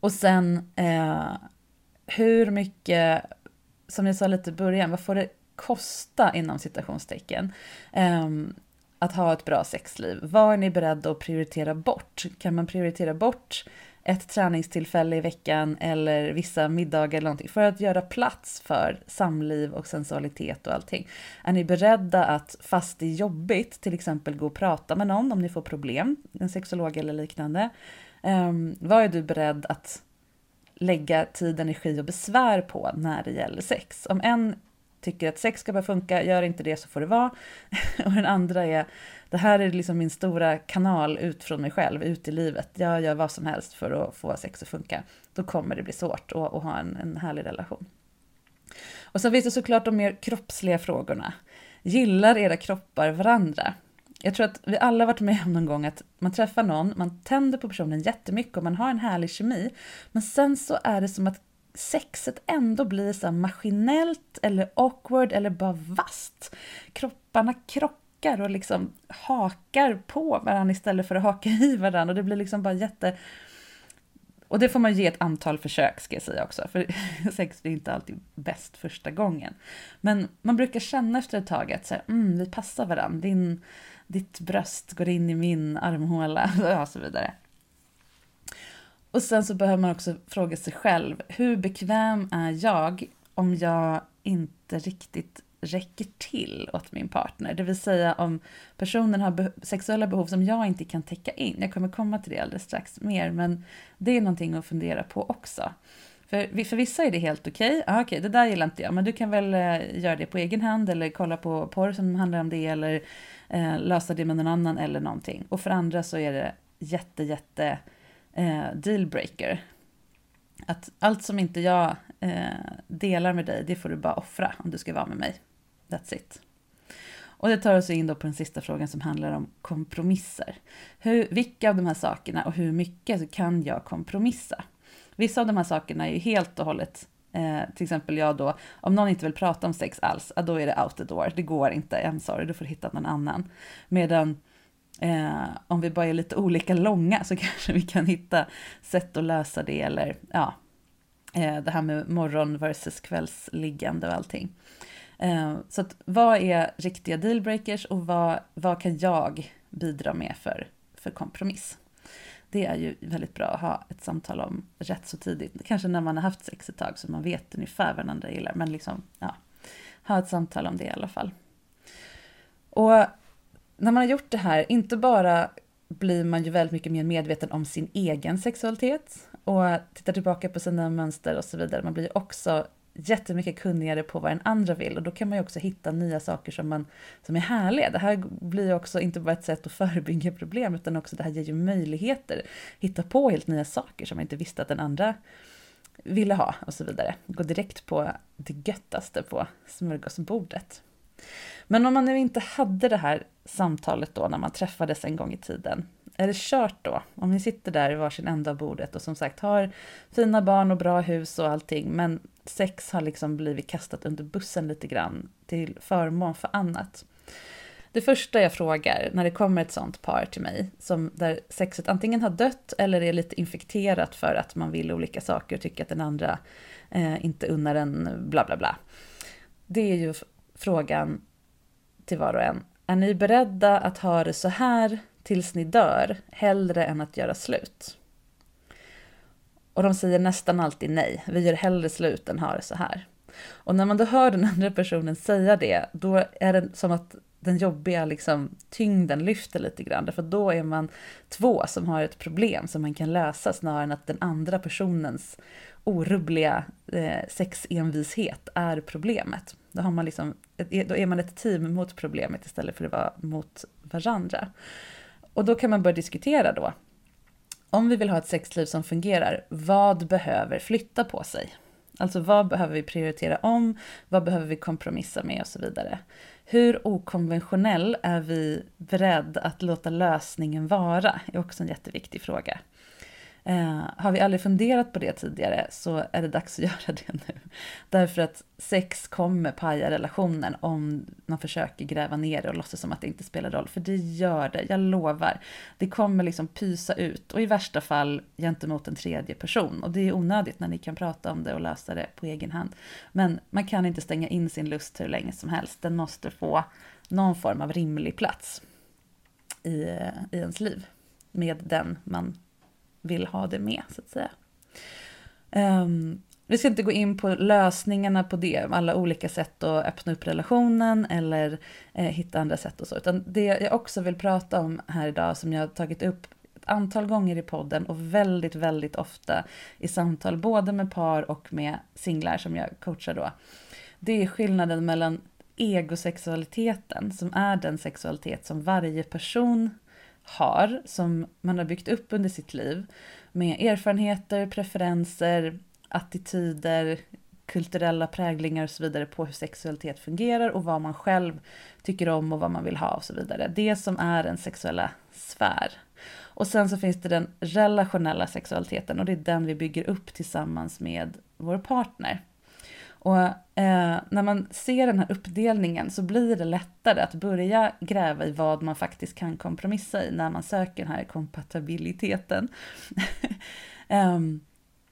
Och 0.00 0.12
sen 0.12 0.72
eh, 0.76 1.32
hur 2.06 2.50
mycket, 2.50 3.22
som 3.88 4.06
jag 4.06 4.16
sa 4.16 4.26
lite 4.26 4.50
i 4.50 4.52
början, 4.52 4.90
vad 4.90 5.00
får 5.00 5.14
det 5.14 5.28
kosta 5.56 6.34
inom 6.34 6.58
citationstecken? 6.58 7.52
Eh, 7.92 8.28
att 8.98 9.12
ha 9.12 9.32
ett 9.32 9.44
bra 9.44 9.64
sexliv. 9.64 10.18
Vad 10.22 10.52
är 10.52 10.56
ni 10.56 10.70
beredda 10.70 11.10
att 11.10 11.18
prioritera 11.18 11.74
bort? 11.74 12.24
Kan 12.38 12.54
man 12.54 12.66
prioritera 12.66 13.14
bort 13.14 13.64
ett 14.08 14.28
träningstillfälle 14.28 15.16
i 15.16 15.20
veckan 15.20 15.76
eller 15.80 16.32
vissa 16.32 16.68
middagar 16.68 17.18
eller 17.18 17.24
någonting 17.24 17.48
för 17.48 17.62
att 17.62 17.80
göra 17.80 18.00
plats 18.00 18.60
för 18.60 19.00
samliv 19.06 19.72
och 19.72 19.86
sensualitet 19.86 20.66
och 20.66 20.74
allting. 20.74 21.08
Är 21.44 21.52
ni 21.52 21.64
beredda 21.64 22.24
att, 22.24 22.56
fast 22.60 22.98
det 22.98 23.06
är 23.06 23.12
jobbigt, 23.12 23.80
till 23.80 23.94
exempel 23.94 24.36
gå 24.36 24.46
och 24.46 24.54
prata 24.54 24.96
med 24.96 25.06
någon 25.06 25.32
om 25.32 25.42
ni 25.42 25.48
får 25.48 25.62
problem, 25.62 26.16
en 26.40 26.48
sexolog 26.48 26.96
eller 26.96 27.12
liknande. 27.12 27.68
Um, 28.22 28.76
vad 28.80 29.02
är 29.02 29.08
du 29.08 29.22
beredd 29.22 29.66
att 29.68 30.02
lägga 30.74 31.24
tid, 31.24 31.60
energi 31.60 32.00
och 32.00 32.04
besvär 32.04 32.60
på 32.60 32.90
när 32.94 33.22
det 33.22 33.30
gäller 33.30 33.62
sex? 33.62 34.06
Om 34.10 34.20
en 34.24 34.56
tycker 35.12 35.28
att 35.28 35.38
sex 35.38 35.60
ska 35.60 35.72
bara 35.72 35.82
funka, 35.82 36.22
gör 36.22 36.42
inte 36.42 36.62
det 36.62 36.76
så 36.76 36.88
får 36.88 37.00
det 37.00 37.06
vara. 37.06 37.30
och 38.04 38.12
den 38.12 38.26
andra 38.26 38.66
är, 38.66 38.86
det 39.30 39.36
här 39.36 39.58
är 39.58 39.70
liksom 39.70 39.98
min 39.98 40.10
stora 40.10 40.58
kanal 40.58 41.18
ut 41.18 41.44
från 41.44 41.60
mig 41.60 41.70
själv, 41.70 42.02
ut 42.02 42.28
i 42.28 42.32
livet. 42.32 42.70
Jag 42.74 43.02
gör 43.02 43.14
vad 43.14 43.30
som 43.30 43.46
helst 43.46 43.74
för 43.74 43.90
att 43.90 44.16
få 44.16 44.36
sex 44.36 44.62
att 44.62 44.68
funka. 44.68 45.02
Då 45.34 45.42
kommer 45.42 45.76
det 45.76 45.82
bli 45.82 45.92
svårt 45.92 46.32
att, 46.32 46.54
att 46.54 46.62
ha 46.62 46.78
en, 46.78 46.96
en 46.96 47.16
härlig 47.16 47.46
relation. 47.46 47.86
Och 49.02 49.20
sen 49.20 49.32
finns 49.32 49.44
det 49.44 49.50
såklart 49.50 49.84
de 49.84 49.96
mer 49.96 50.16
kroppsliga 50.22 50.78
frågorna. 50.78 51.32
Gillar 51.82 52.38
era 52.38 52.56
kroppar 52.56 53.10
varandra? 53.10 53.74
Jag 54.22 54.34
tror 54.34 54.46
att 54.46 54.60
vi 54.64 54.78
alla 54.78 55.06
varit 55.06 55.20
med 55.20 55.38
om 55.46 55.52
någon 55.52 55.66
gång 55.66 55.86
att 55.86 56.02
man 56.18 56.32
träffar 56.32 56.62
någon, 56.62 56.94
man 56.96 57.20
tänder 57.20 57.58
på 57.58 57.68
personen 57.68 58.02
jättemycket 58.02 58.56
och 58.56 58.64
man 58.64 58.74
har 58.76 58.90
en 58.90 58.98
härlig 58.98 59.30
kemi. 59.30 59.70
Men 60.12 60.22
sen 60.22 60.56
så 60.56 60.78
är 60.84 61.00
det 61.00 61.08
som 61.08 61.26
att 61.26 61.40
sexet 61.78 62.42
ändå 62.46 62.84
blir 62.84 63.12
så 63.12 63.32
maskinellt 63.32 64.38
eller 64.42 64.70
awkward 64.74 65.32
eller 65.32 65.50
bara 65.50 65.78
vast. 65.88 66.56
Kropparna 66.92 67.54
krockar 67.66 68.40
och 68.40 68.50
liksom 68.50 68.92
hakar 69.08 70.02
på 70.06 70.38
varandra 70.38 70.72
istället 70.72 71.08
för 71.08 71.14
att 71.14 71.22
haka 71.22 71.48
i 71.48 71.76
varandra 71.76 72.12
och 72.12 72.14
det 72.14 72.22
blir 72.22 72.36
liksom 72.36 72.62
bara 72.62 72.74
jätte... 72.74 73.16
Och 74.48 74.58
det 74.58 74.68
får 74.68 74.78
man 74.78 74.94
ge 74.94 75.06
ett 75.06 75.22
antal 75.22 75.58
försök 75.58 76.00
ska 76.00 76.16
jag 76.16 76.22
säga 76.22 76.44
också, 76.44 76.68
för 76.72 76.86
sex 77.32 77.62
blir 77.62 77.72
inte 77.72 77.92
alltid 77.92 78.20
bäst 78.34 78.76
första 78.76 79.10
gången. 79.10 79.54
Men 80.00 80.28
man 80.42 80.56
brukar 80.56 80.80
känna 80.80 81.18
efter 81.18 81.38
ett 81.38 81.46
tag 81.46 81.72
att 81.72 81.86
så 81.86 81.94
här, 81.94 82.02
mm, 82.08 82.38
vi 82.38 82.46
passar 82.46 82.86
varandra, 82.86 83.20
Din, 83.20 83.62
ditt 84.06 84.40
bröst 84.40 84.92
går 84.92 85.08
in 85.08 85.30
i 85.30 85.34
min 85.34 85.76
armhåla 85.76 86.80
och 86.82 86.88
så 86.88 86.98
vidare. 86.98 87.34
Och 89.10 89.22
sen 89.22 89.44
så 89.44 89.54
behöver 89.54 89.80
man 89.80 89.90
också 89.90 90.14
fråga 90.26 90.56
sig 90.56 90.72
själv, 90.72 91.22
hur 91.28 91.56
bekväm 91.56 92.28
är 92.32 92.64
jag 92.64 93.04
om 93.34 93.54
jag 93.54 94.00
inte 94.22 94.78
riktigt 94.78 95.42
räcker 95.60 96.06
till 96.18 96.70
åt 96.72 96.92
min 96.92 97.08
partner? 97.08 97.54
Det 97.54 97.62
vill 97.62 97.78
säga 97.78 98.12
om 98.12 98.40
personen 98.76 99.20
har 99.20 99.30
be 99.30 99.52
sexuella 99.62 100.06
behov 100.06 100.26
som 100.26 100.42
jag 100.42 100.66
inte 100.66 100.84
kan 100.84 101.02
täcka 101.02 101.30
in. 101.30 101.56
Jag 101.60 101.72
kommer 101.72 101.88
komma 101.88 102.18
till 102.18 102.32
det 102.32 102.38
alldeles 102.38 102.62
strax 102.62 103.00
mer, 103.00 103.30
men 103.30 103.64
det 103.98 104.16
är 104.16 104.20
någonting 104.20 104.54
att 104.54 104.66
fundera 104.66 105.02
på 105.02 105.22
också. 105.30 105.72
För, 106.28 106.64
för 106.64 106.76
vissa 106.76 107.04
är 107.04 107.10
det 107.10 107.18
helt 107.18 107.46
okej. 107.46 107.68
Okay. 107.68 107.82
Ah, 107.86 108.00
okej, 108.00 108.18
okay, 108.18 108.20
det 108.20 108.38
där 108.38 108.46
gillar 108.46 108.66
inte 108.66 108.82
jag, 108.82 108.94
men 108.94 109.04
du 109.04 109.12
kan 109.12 109.30
väl 109.30 109.54
eh, 109.54 109.98
göra 109.98 110.16
det 110.16 110.26
på 110.26 110.38
egen 110.38 110.60
hand 110.60 110.90
eller 110.90 111.10
kolla 111.10 111.36
på 111.36 111.66
porr 111.66 111.92
som 111.92 112.14
handlar 112.14 112.40
om 112.40 112.50
det 112.50 112.66
eller 112.66 113.00
eh, 113.48 113.78
lösa 113.78 114.14
det 114.14 114.24
med 114.24 114.36
någon 114.36 114.46
annan 114.46 114.78
eller 114.78 115.00
någonting. 115.00 115.44
Och 115.48 115.60
för 115.60 115.70
andra 115.70 116.02
så 116.02 116.18
är 116.18 116.32
det 116.32 116.52
jätte, 116.78 117.24
jätte 117.24 117.78
eh, 118.38 118.74
dealbreaker. 118.74 119.64
Att 120.66 120.90
allt 120.98 121.22
som 121.22 121.38
inte 121.38 121.60
jag 121.60 121.96
eh, 122.20 122.48
delar 122.86 123.32
med 123.32 123.46
dig, 123.46 123.64
det 123.66 123.76
får 123.76 123.88
du 123.88 123.96
bara 123.96 124.14
offra 124.14 124.54
om 124.58 124.70
du 124.70 124.78
ska 124.78 124.94
vara 124.94 125.06
med 125.06 125.16
mig. 125.16 125.40
That's 125.88 126.14
it. 126.14 126.40
Och 127.20 127.48
det 127.48 127.56
tar 127.56 127.78
oss 127.78 127.90
in 127.90 128.06
då 128.06 128.14
på 128.14 128.26
den 128.26 128.34
sista 128.34 128.60
frågan 128.60 128.88
som 128.88 129.00
handlar 129.00 129.32
om 129.32 129.50
kompromisser. 129.62 130.56
Hur, 130.98 131.28
vilka 131.30 131.70
av 131.70 131.76
de 131.76 131.86
här 131.86 131.94
sakerna 131.94 132.44
och 132.44 132.52
hur 132.52 132.72
mycket 132.72 133.30
kan 133.30 133.62
jag 133.62 133.84
kompromissa? 133.84 134.64
Vissa 135.16 135.40
av 135.40 135.46
de 135.46 135.56
här 135.56 135.64
sakerna 135.64 136.08
är 136.08 136.12
ju 136.12 136.18
helt 136.18 136.58
och 136.58 136.64
hållet, 136.64 137.08
eh, 137.32 137.60
till 137.76 137.84
exempel 137.84 138.18
jag 138.18 138.36
då, 138.36 138.54
om 138.80 138.94
någon 138.94 139.08
inte 139.08 139.26
vill 139.26 139.34
prata 139.34 139.66
om 139.66 139.72
sex 139.72 139.98
alls, 140.02 140.32
då 140.46 140.60
är 140.60 140.66
det 140.66 140.82
out 140.82 140.96
the 140.96 141.04
door, 141.04 141.32
det 141.36 141.42
går 141.42 141.70
inte, 141.70 141.96
I'm 141.96 142.18
sorry, 142.18 142.46
du 142.46 142.54
får 142.54 142.64
hitta 142.64 142.90
någon 142.92 143.06
annan. 143.06 143.50
Medan 143.88 144.36
Eh, 145.00 145.48
om 145.66 145.80
vi 145.80 145.90
bara 145.90 146.06
är 146.06 146.14
lite 146.14 146.36
olika 146.36 146.74
långa 146.74 147.24
så 147.24 147.36
kanske 147.36 147.72
vi 147.72 147.82
kan 147.82 148.06
hitta 148.06 148.46
sätt 148.82 149.16
att 149.16 149.24
lösa 149.24 149.62
det 149.62 149.80
eller 149.80 150.16
ja, 150.30 150.54
Eh, 151.32 151.62
det 151.62 151.70
här 151.70 151.82
med 151.82 152.10
morgon 152.10 152.58
versus 152.58 153.00
kvällsliggande 153.00 154.06
och 154.06 154.14
allting. 154.14 154.48
Eh, 155.18 155.56
så 155.68 155.80
att, 155.80 155.96
vad 156.04 156.38
är 156.38 156.70
riktiga 156.76 157.16
dealbreakers 157.16 157.84
och 157.84 158.06
vad, 158.06 158.40
vad 158.54 158.80
kan 158.80 158.98
jag 158.98 159.52
bidra 159.70 160.14
med 160.14 160.34
för, 160.40 160.68
för 160.94 161.10
kompromiss? 161.10 161.78
Det 162.50 162.66
är 162.66 162.74
ju 162.74 162.94
väldigt 163.00 163.34
bra 163.34 163.46
att 163.46 163.60
ha 163.60 163.84
ett 163.88 164.04
samtal 164.04 164.40
om 164.40 164.66
rätt 164.78 165.06
så 165.06 165.16
tidigt. 165.16 165.64
Kanske 165.64 165.88
när 165.88 166.00
man 166.00 166.16
har 166.16 166.22
haft 166.22 166.44
sex 166.44 166.68
ett 166.68 166.76
tag 166.76 166.98
så 166.98 167.10
man 167.10 167.22
vet 167.22 167.54
ungefär 167.54 167.94
vad 167.94 168.04
den 168.04 168.10
andra 168.10 168.30
gillar. 168.30 168.52
Men 168.54 168.72
liksom, 168.72 169.02
ja, 169.18 169.34
ha 170.02 170.18
ett 170.18 170.28
samtal 170.28 170.66
om 170.66 170.76
det 170.76 170.84
i 170.84 170.90
alla 170.90 171.08
fall. 171.08 171.30
Och 172.70 173.04
när 173.78 173.92
man 173.92 174.02
har 174.02 174.10
gjort 174.10 174.30
det 174.30 174.38
här, 174.38 174.66
inte 174.68 174.96
bara 174.96 175.50
blir 175.88 176.24
man 176.24 176.42
ju 176.42 176.50
väldigt 176.50 176.72
mycket 176.72 176.92
mer 176.92 177.04
medveten 177.04 177.50
om 177.50 177.64
sin 177.64 177.90
egen 177.92 178.38
sexualitet 178.38 179.28
och 179.44 179.64
tittar 179.94 180.12
tillbaka 180.12 180.48
på 180.48 180.60
sina 180.60 180.90
mönster 180.90 181.36
och 181.36 181.44
så 181.44 181.56
vidare. 181.56 181.82
Man 181.82 181.94
blir 181.94 182.18
också 182.18 182.66
jättemycket 182.94 183.58
kunnigare 183.58 184.02
på 184.02 184.20
vad 184.20 184.30
den 184.30 184.40
andra 184.44 184.74
vill 184.74 184.96
och 184.96 185.02
då 185.02 185.10
kan 185.10 185.28
man 185.28 185.38
ju 185.38 185.42
också 185.42 185.58
hitta 185.58 185.90
nya 185.90 186.20
saker 186.20 186.52
som, 186.52 186.68
man, 186.68 186.86
som 187.26 187.36
är 187.36 187.40
härliga. 187.40 187.90
Det 187.90 187.98
här 187.98 188.22
blir 188.40 188.66
ju 188.66 188.74
också 188.74 189.00
inte 189.00 189.20
bara 189.20 189.32
ett 189.32 189.44
sätt 189.44 189.66
att 189.66 189.72
förebygga 189.72 190.32
problem 190.32 190.74
utan 190.74 190.96
också 190.96 191.16
det 191.16 191.22
här 191.22 191.30
ger 191.30 191.42
ju 191.42 191.54
möjligheter. 191.54 192.42
Hitta 192.80 193.02
på 193.02 193.30
helt 193.30 193.46
nya 193.46 193.64
saker 193.64 194.06
som 194.06 194.16
man 194.16 194.22
inte 194.22 194.36
visste 194.36 194.62
att 194.62 194.68
den 194.68 194.80
andra 194.80 195.14
ville 196.04 196.34
ha 196.34 196.54
och 196.66 196.74
så 196.74 196.84
vidare. 196.84 197.14
Gå 197.26 197.42
direkt 197.42 197.86
på 197.86 198.10
det 198.36 198.68
göttaste 198.68 199.22
på 199.22 199.46
smörgåsbordet. 199.66 200.82
Men 201.66 201.86
om 201.86 201.94
man 201.94 202.04
nu 202.04 202.18
inte 202.18 202.40
hade 202.40 202.88
det 202.88 202.96
här 202.96 203.26
samtalet 203.44 204.14
då 204.14 204.28
när 204.28 204.38
man 204.38 204.50
träffades 204.50 205.04
en 205.04 205.16
gång 205.16 205.32
i 205.32 205.36
tiden, 205.36 205.88
är 206.16 206.26
det 206.26 206.36
kört 206.36 206.76
då? 206.82 207.02
Om 207.14 207.30
ni 207.30 207.40
sitter 207.40 207.72
där 207.72 207.92
i 207.92 207.94
varsin 207.94 208.28
ända 208.28 208.50
av 208.50 208.56
bordet 208.56 208.96
och 208.96 209.02
som 209.02 209.14
sagt 209.14 209.40
har 209.40 209.70
fina 210.12 210.42
barn 210.42 210.70
och 210.70 210.76
bra 210.76 211.00
hus 211.00 211.38
och 211.38 211.48
allting, 211.48 211.90
men 211.90 212.20
sex 212.44 212.92
har 212.92 213.00
liksom 213.00 213.36
blivit 213.36 213.66
kastat 213.66 214.04
under 214.04 214.24
bussen 214.24 214.68
lite 214.68 214.86
grann 214.86 215.28
till 215.46 215.78
förmån 215.80 216.34
för 216.34 216.50
annat. 216.52 217.04
Det 217.92 218.00
första 218.00 218.40
jag 218.40 218.52
frågar 218.52 219.10
när 219.12 219.24
det 219.24 219.30
kommer 219.30 219.62
ett 219.62 219.72
sånt 219.72 220.02
par 220.02 220.24
till 220.24 220.42
mig, 220.42 220.70
som 220.78 221.10
där 221.14 221.40
sexet 221.48 221.88
antingen 221.88 222.22
har 222.22 222.30
dött 222.30 222.72
eller 222.78 223.00
är 223.00 223.12
lite 223.12 223.40
infekterat 223.40 224.14
för 224.14 224.34
att 224.34 224.54
man 224.54 224.70
vill 224.70 224.92
olika 224.92 225.20
saker 225.20 225.56
och 225.56 225.62
tycker 225.62 225.82
att 225.82 225.88
den 225.88 226.00
andra 226.00 226.38
eh, 226.90 227.24
inte 227.24 227.46
unnar 227.46 227.74
en 227.74 228.08
bla 228.30 228.44
bla 228.44 228.56
bla. 228.56 228.76
Det 229.66 229.80
är 229.80 229.96
ju 229.96 230.14
frågan 230.58 231.20
till 232.04 232.18
var 232.18 232.34
och 232.34 232.42
en. 232.42 232.64
Är 232.86 232.96
ni 232.96 233.14
beredda 233.14 233.78
att 233.78 233.98
ha 233.98 234.24
det 234.24 234.32
så 234.32 234.48
här 234.48 234.98
tills 235.22 235.54
ni 235.54 235.64
dör, 235.64 236.16
hellre 236.30 236.84
än 236.84 237.00
att 237.00 237.16
göra 237.16 237.34
slut? 237.34 237.98
Och 239.74 239.82
de 239.82 239.94
säger 239.94 240.18
nästan 240.18 240.60
alltid 240.60 240.90
nej, 240.90 241.24
vi 241.26 241.40
gör 241.40 241.52
hellre 241.52 241.88
slut 241.88 242.28
än 242.28 242.38
har 242.38 242.56
det 242.56 242.62
så 242.62 242.74
här. 242.74 243.06
Och 243.50 243.74
när 243.74 243.84
man 243.84 243.96
då 243.96 244.04
hör 244.04 244.30
den 244.30 244.44
andra 244.44 244.70
personen 244.70 245.16
säga 245.16 245.56
det, 245.56 245.86
då 245.92 246.24
är 246.40 246.52
det 246.52 246.68
som 246.74 246.92
att 246.92 247.14
den 247.40 247.58
jobbiga 247.58 248.04
liksom, 248.04 248.50
tyngden 248.70 249.24
lyfter 249.24 249.60
lite 249.60 249.82
grann. 249.82 250.12
För 250.12 250.22
då 250.22 250.50
är 250.50 250.62
man 250.62 250.88
två 251.28 251.64
som 251.66 251.88
har 251.88 252.02
ett 252.02 252.18
problem 252.18 252.68
som 252.68 252.82
man 252.82 252.94
kan 252.94 253.12
lösa 253.12 253.52
snarare 253.52 253.82
än 253.82 253.92
att 253.92 254.06
den 254.06 254.18
andra 254.20 254.58
personens 254.58 255.36
orubbliga 255.84 256.64
eh, 256.92 257.28
sexenvishet 257.28 258.48
är 258.54 258.80
problemet. 258.80 259.56
Då, 259.78 259.82
har 259.82 259.90
man 259.90 260.04
liksom, 260.04 260.34
då 260.86 260.96
är 260.96 261.06
man 261.06 261.20
ett 261.20 261.36
team 261.36 261.74
mot 261.74 261.96
problemet 261.96 262.46
istället 262.46 262.76
för 262.76 262.84
att 262.84 262.92
vara 262.92 263.12
mot 263.16 263.64
varandra. 263.82 264.48
Och 265.34 265.44
då 265.44 265.54
kan 265.54 265.70
man 265.70 265.82
börja 265.82 265.94
diskutera 265.94 266.52
då. 266.52 266.72
Om 267.70 267.88
vi 267.88 267.96
vill 267.96 268.10
ha 268.10 268.18
ett 268.18 268.26
sexliv 268.26 268.66
som 268.66 268.82
fungerar, 268.82 269.44
vad 269.48 270.06
behöver 270.06 270.58
flytta 270.58 271.04
på 271.04 271.22
sig? 271.22 271.54
Alltså 271.98 272.20
vad 272.20 272.48
behöver 272.48 272.74
vi 272.74 272.82
prioritera 272.82 273.36
om? 273.36 273.78
Vad 274.08 274.24
behöver 274.24 274.46
vi 274.46 274.56
kompromissa 274.56 275.22
med 275.22 275.40
och 275.40 275.46
så 275.46 275.58
vidare? 275.58 275.98
Hur 276.44 276.86
okonventionell 276.86 277.96
är 278.02 278.20
vi 278.20 278.62
beredda 278.76 279.40
att 279.40 279.62
låta 279.62 279.90
lösningen 279.90 280.66
vara? 280.66 281.20
är 281.26 281.38
också 281.38 281.62
en 281.62 281.68
jätteviktig 281.68 282.22
fråga. 282.22 282.58
Eh, 283.48 283.82
har 283.96 284.12
vi 284.12 284.20
aldrig 284.20 284.40
funderat 284.40 284.92
på 284.92 284.98
det 284.98 285.12
tidigare 285.12 285.66
så 285.70 286.04
är 286.12 286.22
det 286.22 286.28
dags 286.28 286.58
att 286.58 286.64
göra 286.64 286.76
det 286.86 287.12
nu. 287.12 287.40
Därför 287.88 288.22
att 288.22 288.42
sex 288.58 289.08
kommer 289.08 289.52
paja 289.52 289.90
relationen 289.90 290.56
om 290.60 291.06
man 291.26 291.38
försöker 291.38 291.84
gräva 291.84 292.16
ner 292.16 292.42
det 292.42 292.48
och 292.48 292.54
låtsas 292.54 292.80
som 292.80 292.92
att 292.92 293.00
det 293.00 293.06
inte 293.06 293.24
spelar 293.24 293.50
roll. 293.50 293.68
För 293.68 293.80
det 293.80 293.96
gör 293.96 294.48
det, 294.48 294.66
jag 294.68 294.80
lovar. 294.80 295.40
Det 295.78 295.88
kommer 295.88 296.24
liksom 296.24 296.46
pysa 296.46 296.92
ut 296.92 297.32
och 297.32 297.42
i 297.42 297.46
värsta 297.46 297.80
fall 297.80 298.22
gentemot 298.36 298.88
en 298.88 298.94
tredje 298.94 299.34
person. 299.34 299.82
Och 299.82 299.90
det 299.90 300.08
är 300.08 300.12
onödigt 300.12 300.60
när 300.60 300.68
ni 300.68 300.78
kan 300.78 300.94
prata 300.94 301.32
om 301.32 301.44
det 301.44 301.54
och 301.54 301.60
lösa 301.60 301.94
det 301.94 302.06
på 302.16 302.26
egen 302.26 302.50
hand. 302.50 302.70
Men 303.12 303.40
man 303.50 303.66
kan 303.66 303.86
inte 303.86 304.00
stänga 304.00 304.28
in 304.28 304.50
sin 304.50 304.68
lust 304.68 305.00
hur 305.00 305.08
länge 305.08 305.32
som 305.32 305.48
helst. 305.48 305.82
Den 305.82 305.96
måste 305.96 306.30
få 306.30 306.64
någon 307.08 307.34
form 307.34 307.60
av 307.60 307.72
rimlig 307.72 308.16
plats 308.16 308.62
i, 309.62 309.82
eh, 309.82 310.08
i 310.32 310.36
ens 310.36 310.60
liv 310.60 310.86
med 311.32 311.56
den 311.64 311.98
man 312.04 312.34
vill 313.02 313.26
ha 313.26 313.46
det 313.46 313.58
med, 313.58 313.82
så 313.88 314.00
att 314.00 314.08
säga. 314.08 314.30
Um, 315.82 316.22
vi 316.50 316.58
ska 316.58 316.68
inte 316.68 316.82
gå 316.82 316.92
in 316.92 317.16
på 317.16 317.28
lösningarna 317.28 318.24
på 318.24 318.36
det, 318.36 318.66
alla 318.70 318.94
olika 318.94 319.28
sätt 319.28 319.62
att 319.62 319.86
öppna 319.86 320.12
upp 320.12 320.26
relationen 320.26 321.06
eller 321.10 321.58
eh, 321.94 322.04
hitta 322.04 322.40
andra 322.40 322.56
sätt 322.56 322.80
och 322.80 322.88
så, 322.88 322.96
utan 322.96 323.24
det 323.26 323.44
jag 323.44 323.72
också 323.72 324.00
vill 324.00 324.14
prata 324.14 324.60
om 324.60 324.80
här 324.86 325.08
idag 325.08 325.36
som 325.36 325.52
jag 325.52 325.60
har 325.60 325.68
tagit 325.68 326.02
upp 326.02 326.26
ett 326.56 326.68
antal 326.68 327.06
gånger 327.06 327.36
i 327.36 327.42
podden 327.42 327.86
och 327.86 328.14
väldigt, 328.14 328.54
väldigt 328.54 328.96
ofta 328.96 329.44
i 329.78 329.88
samtal 329.88 330.36
både 330.36 330.72
med 330.72 330.90
par 330.90 331.30
och 331.30 331.52
med 331.52 331.78
singlar 331.94 332.38
som 332.38 332.56
jag 332.56 332.68
coachar 332.80 333.14
då. 333.14 333.30
Det 334.00 334.22
är 334.22 334.26
skillnaden 334.26 334.84
mellan 334.84 335.20
egosexualiteten, 335.56 337.12
som 337.12 337.34
är 337.34 337.56
den 337.56 337.78
sexualitet 337.78 338.46
som 338.46 338.62
varje 338.62 339.02
person 339.02 339.70
har, 340.28 340.82
som 340.84 341.26
man 341.40 341.58
har 341.58 341.64
byggt 341.64 341.88
upp 341.88 342.06
under 342.12 342.28
sitt 342.28 342.54
liv, 342.54 342.86
med 343.32 343.60
erfarenheter, 343.60 344.46
preferenser, 344.46 345.58
attityder, 345.88 346.98
kulturella 347.46 348.06
präglingar 348.06 348.64
och 348.64 348.70
så 348.70 348.82
vidare 348.82 349.06
på 349.06 349.24
hur 349.24 349.32
sexualitet 349.32 349.98
fungerar 349.98 350.50
och 350.50 350.64
vad 350.64 350.80
man 350.80 350.94
själv 350.94 351.40
tycker 351.82 352.08
om 352.08 352.32
och 352.32 352.40
vad 352.40 352.50
man 352.50 352.64
vill 352.64 352.76
ha 352.76 352.94
och 352.94 353.04
så 353.04 353.14
vidare. 353.14 353.52
Det 353.56 353.76
som 353.76 353.98
är 353.98 354.22
den 354.22 354.38
sexuella 354.38 354.90
sfär. 355.12 355.72
Och 356.38 356.46
sen 356.46 356.68
så 356.68 356.76
finns 356.76 357.00
det 357.02 357.08
den 357.08 357.28
relationella 357.40 358.26
sexualiteten 358.26 358.98
och 358.98 359.04
det 359.04 359.12
är 359.12 359.16
den 359.16 359.46
vi 359.46 359.54
bygger 359.54 359.90
upp 359.90 360.14
tillsammans 360.14 360.80
med 360.80 361.16
vår 361.36 361.58
partner. 361.58 362.22
Och 363.08 363.18
eh, 363.62 364.00
när 364.10 364.22
man 364.22 364.46
ser 364.50 364.86
den 364.86 364.98
här 364.98 365.12
uppdelningen 365.12 365.90
så 365.90 366.02
blir 366.02 366.36
det 366.36 366.44
lättare 366.44 367.00
att 367.00 367.14
börja 367.14 367.72
gräva 367.80 368.26
i 368.26 368.32
vad 368.32 368.62
man 368.62 368.74
faktiskt 368.74 369.14
kan 369.14 369.36
kompromissa 369.36 370.04
i 370.04 370.10
när 370.10 370.30
man 370.30 370.42
söker 370.42 370.84
den 370.84 370.92
här 370.92 371.04
kompatibiliteten. 371.04 372.48
um, 373.88 374.40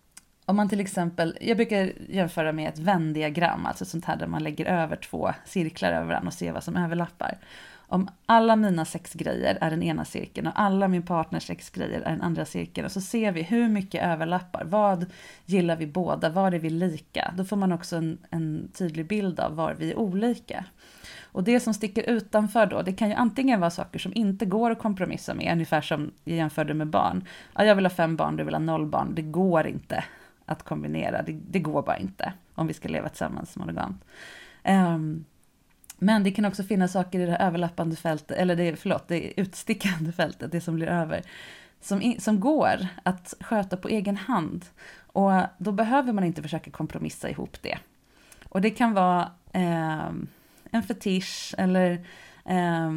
om 0.45 0.57
man 0.57 0.69
till 0.69 0.81
exempel, 0.81 1.39
jag 1.41 1.57
brukar 1.57 1.93
jämföra 2.09 2.53
med 2.53 2.69
ett 2.69 2.79
vändiagram, 2.79 3.67
alltså 3.67 3.85
sånt 3.85 4.05
här 4.05 4.17
där 4.17 4.27
man 4.27 4.43
lägger 4.43 4.67
över 4.67 4.97
två 4.97 5.33
cirklar 5.45 5.93
över 5.93 6.07
varandra 6.07 6.29
och 6.29 6.35
ser 6.35 6.53
vad 6.53 6.65
som 6.65 6.77
överlappar 6.77 7.39
om 7.88 8.09
alla 8.27 8.57
mina 8.57 8.85
sex 8.85 9.12
grejer 9.12 9.59
är 9.61 9.70
den 9.70 9.83
ena 9.83 10.05
cirkeln 10.05 10.46
och 10.46 10.61
alla 10.61 10.88
min 10.88 11.03
partners 11.03 11.46
sex 11.46 11.70
grejer 11.70 12.01
är 12.01 12.11
den 12.11 12.22
andra 12.22 12.44
cirkeln 12.44 12.85
och 12.85 12.92
så 12.92 13.01
ser 13.01 13.33
vi 13.33 13.42
hur 13.42 13.68
mycket 13.68 14.05
överlappar, 14.05 14.64
vad 14.64 15.07
gillar 15.44 15.77
vi 15.77 15.87
båda, 15.87 16.29
var 16.29 16.53
är 16.53 16.59
vi 16.59 16.70
lika? 16.70 17.35
Då 17.37 17.44
får 17.44 17.57
man 17.57 17.72
också 17.72 17.96
en, 17.96 18.18
en 18.31 18.68
tydlig 18.79 19.07
bild 19.07 19.40
av 19.40 19.57
var 19.57 19.75
vi 19.75 19.90
är 19.90 19.99
olika. 19.99 20.64
Och 21.37 21.44
det 21.44 21.61
som 21.61 21.75
sticker 21.75 22.03
utanför 22.03 22.66
då, 22.66 22.83
det 22.83 22.92
kan 22.92 23.09
ju 23.09 23.14
antingen 23.14 23.61
vara 23.61 23.70
saker 23.70 23.99
som 23.99 24.12
inte 24.14 24.46
går 24.46 24.70
att 24.70 24.79
kompromissa 24.79 25.35
med, 25.35 25.53
ungefär 25.53 25.81
som 25.81 26.11
jag 26.25 26.37
jämförde 26.37 26.75
med 26.75 26.87
barn. 26.87 27.25
Ja, 27.55 27.64
jag 27.64 27.75
vill 27.75 27.85
ha 27.85 27.90
fem 27.90 28.16
barn, 28.16 28.37
du 28.37 28.44
vill 28.44 28.55
ha 28.55 28.59
noll 28.59 28.87
barn, 28.87 29.14
det 29.14 29.22
går 29.22 29.66
inte 29.66 30.05
att 30.44 30.62
kombinera, 30.62 31.22
det, 31.22 31.33
det 31.33 31.59
går 31.59 31.83
bara 31.83 31.99
inte 31.99 32.33
om 32.55 32.66
vi 32.66 32.75
ska 32.75 32.88
leva 32.88 33.09
tillsammans 33.09 33.57
monogamt. 33.57 34.05
Um, 34.64 35.25
men 35.99 36.23
det 36.23 36.31
kan 36.31 36.45
också 36.45 36.63
finnas 36.63 36.93
saker 36.93 37.21
i 37.21 37.27
det 37.27 37.37
överlappande 37.37 37.97
fältet, 37.97 38.37
eller 38.37 38.57
det, 38.57 38.77
förlåt, 38.77 39.09
det 39.09 39.41
utstickande 39.41 40.13
fältet, 40.13 40.53
det 40.53 40.61
som 40.61 40.75
blir 40.75 40.87
över, 40.87 41.23
som, 41.81 42.15
som 42.19 42.41
går 42.41 42.87
att 43.03 43.35
sköta 43.41 43.77
på 43.77 43.89
egen 43.89 44.17
hand. 44.17 44.65
Och 44.97 45.33
då 45.59 45.73
behöver 45.73 46.13
man 46.13 46.25
inte 46.25 46.43
försöka 46.43 46.71
kompromissa 46.71 47.31
ihop 47.31 47.63
det. 47.63 47.79
Och 48.49 48.61
det 48.61 48.71
kan 48.71 48.95
vara 48.95 49.31
eh, 49.53 50.11
en 50.71 50.83
fetisch 50.83 51.55
eller 51.59 52.07
eh, 52.45 52.91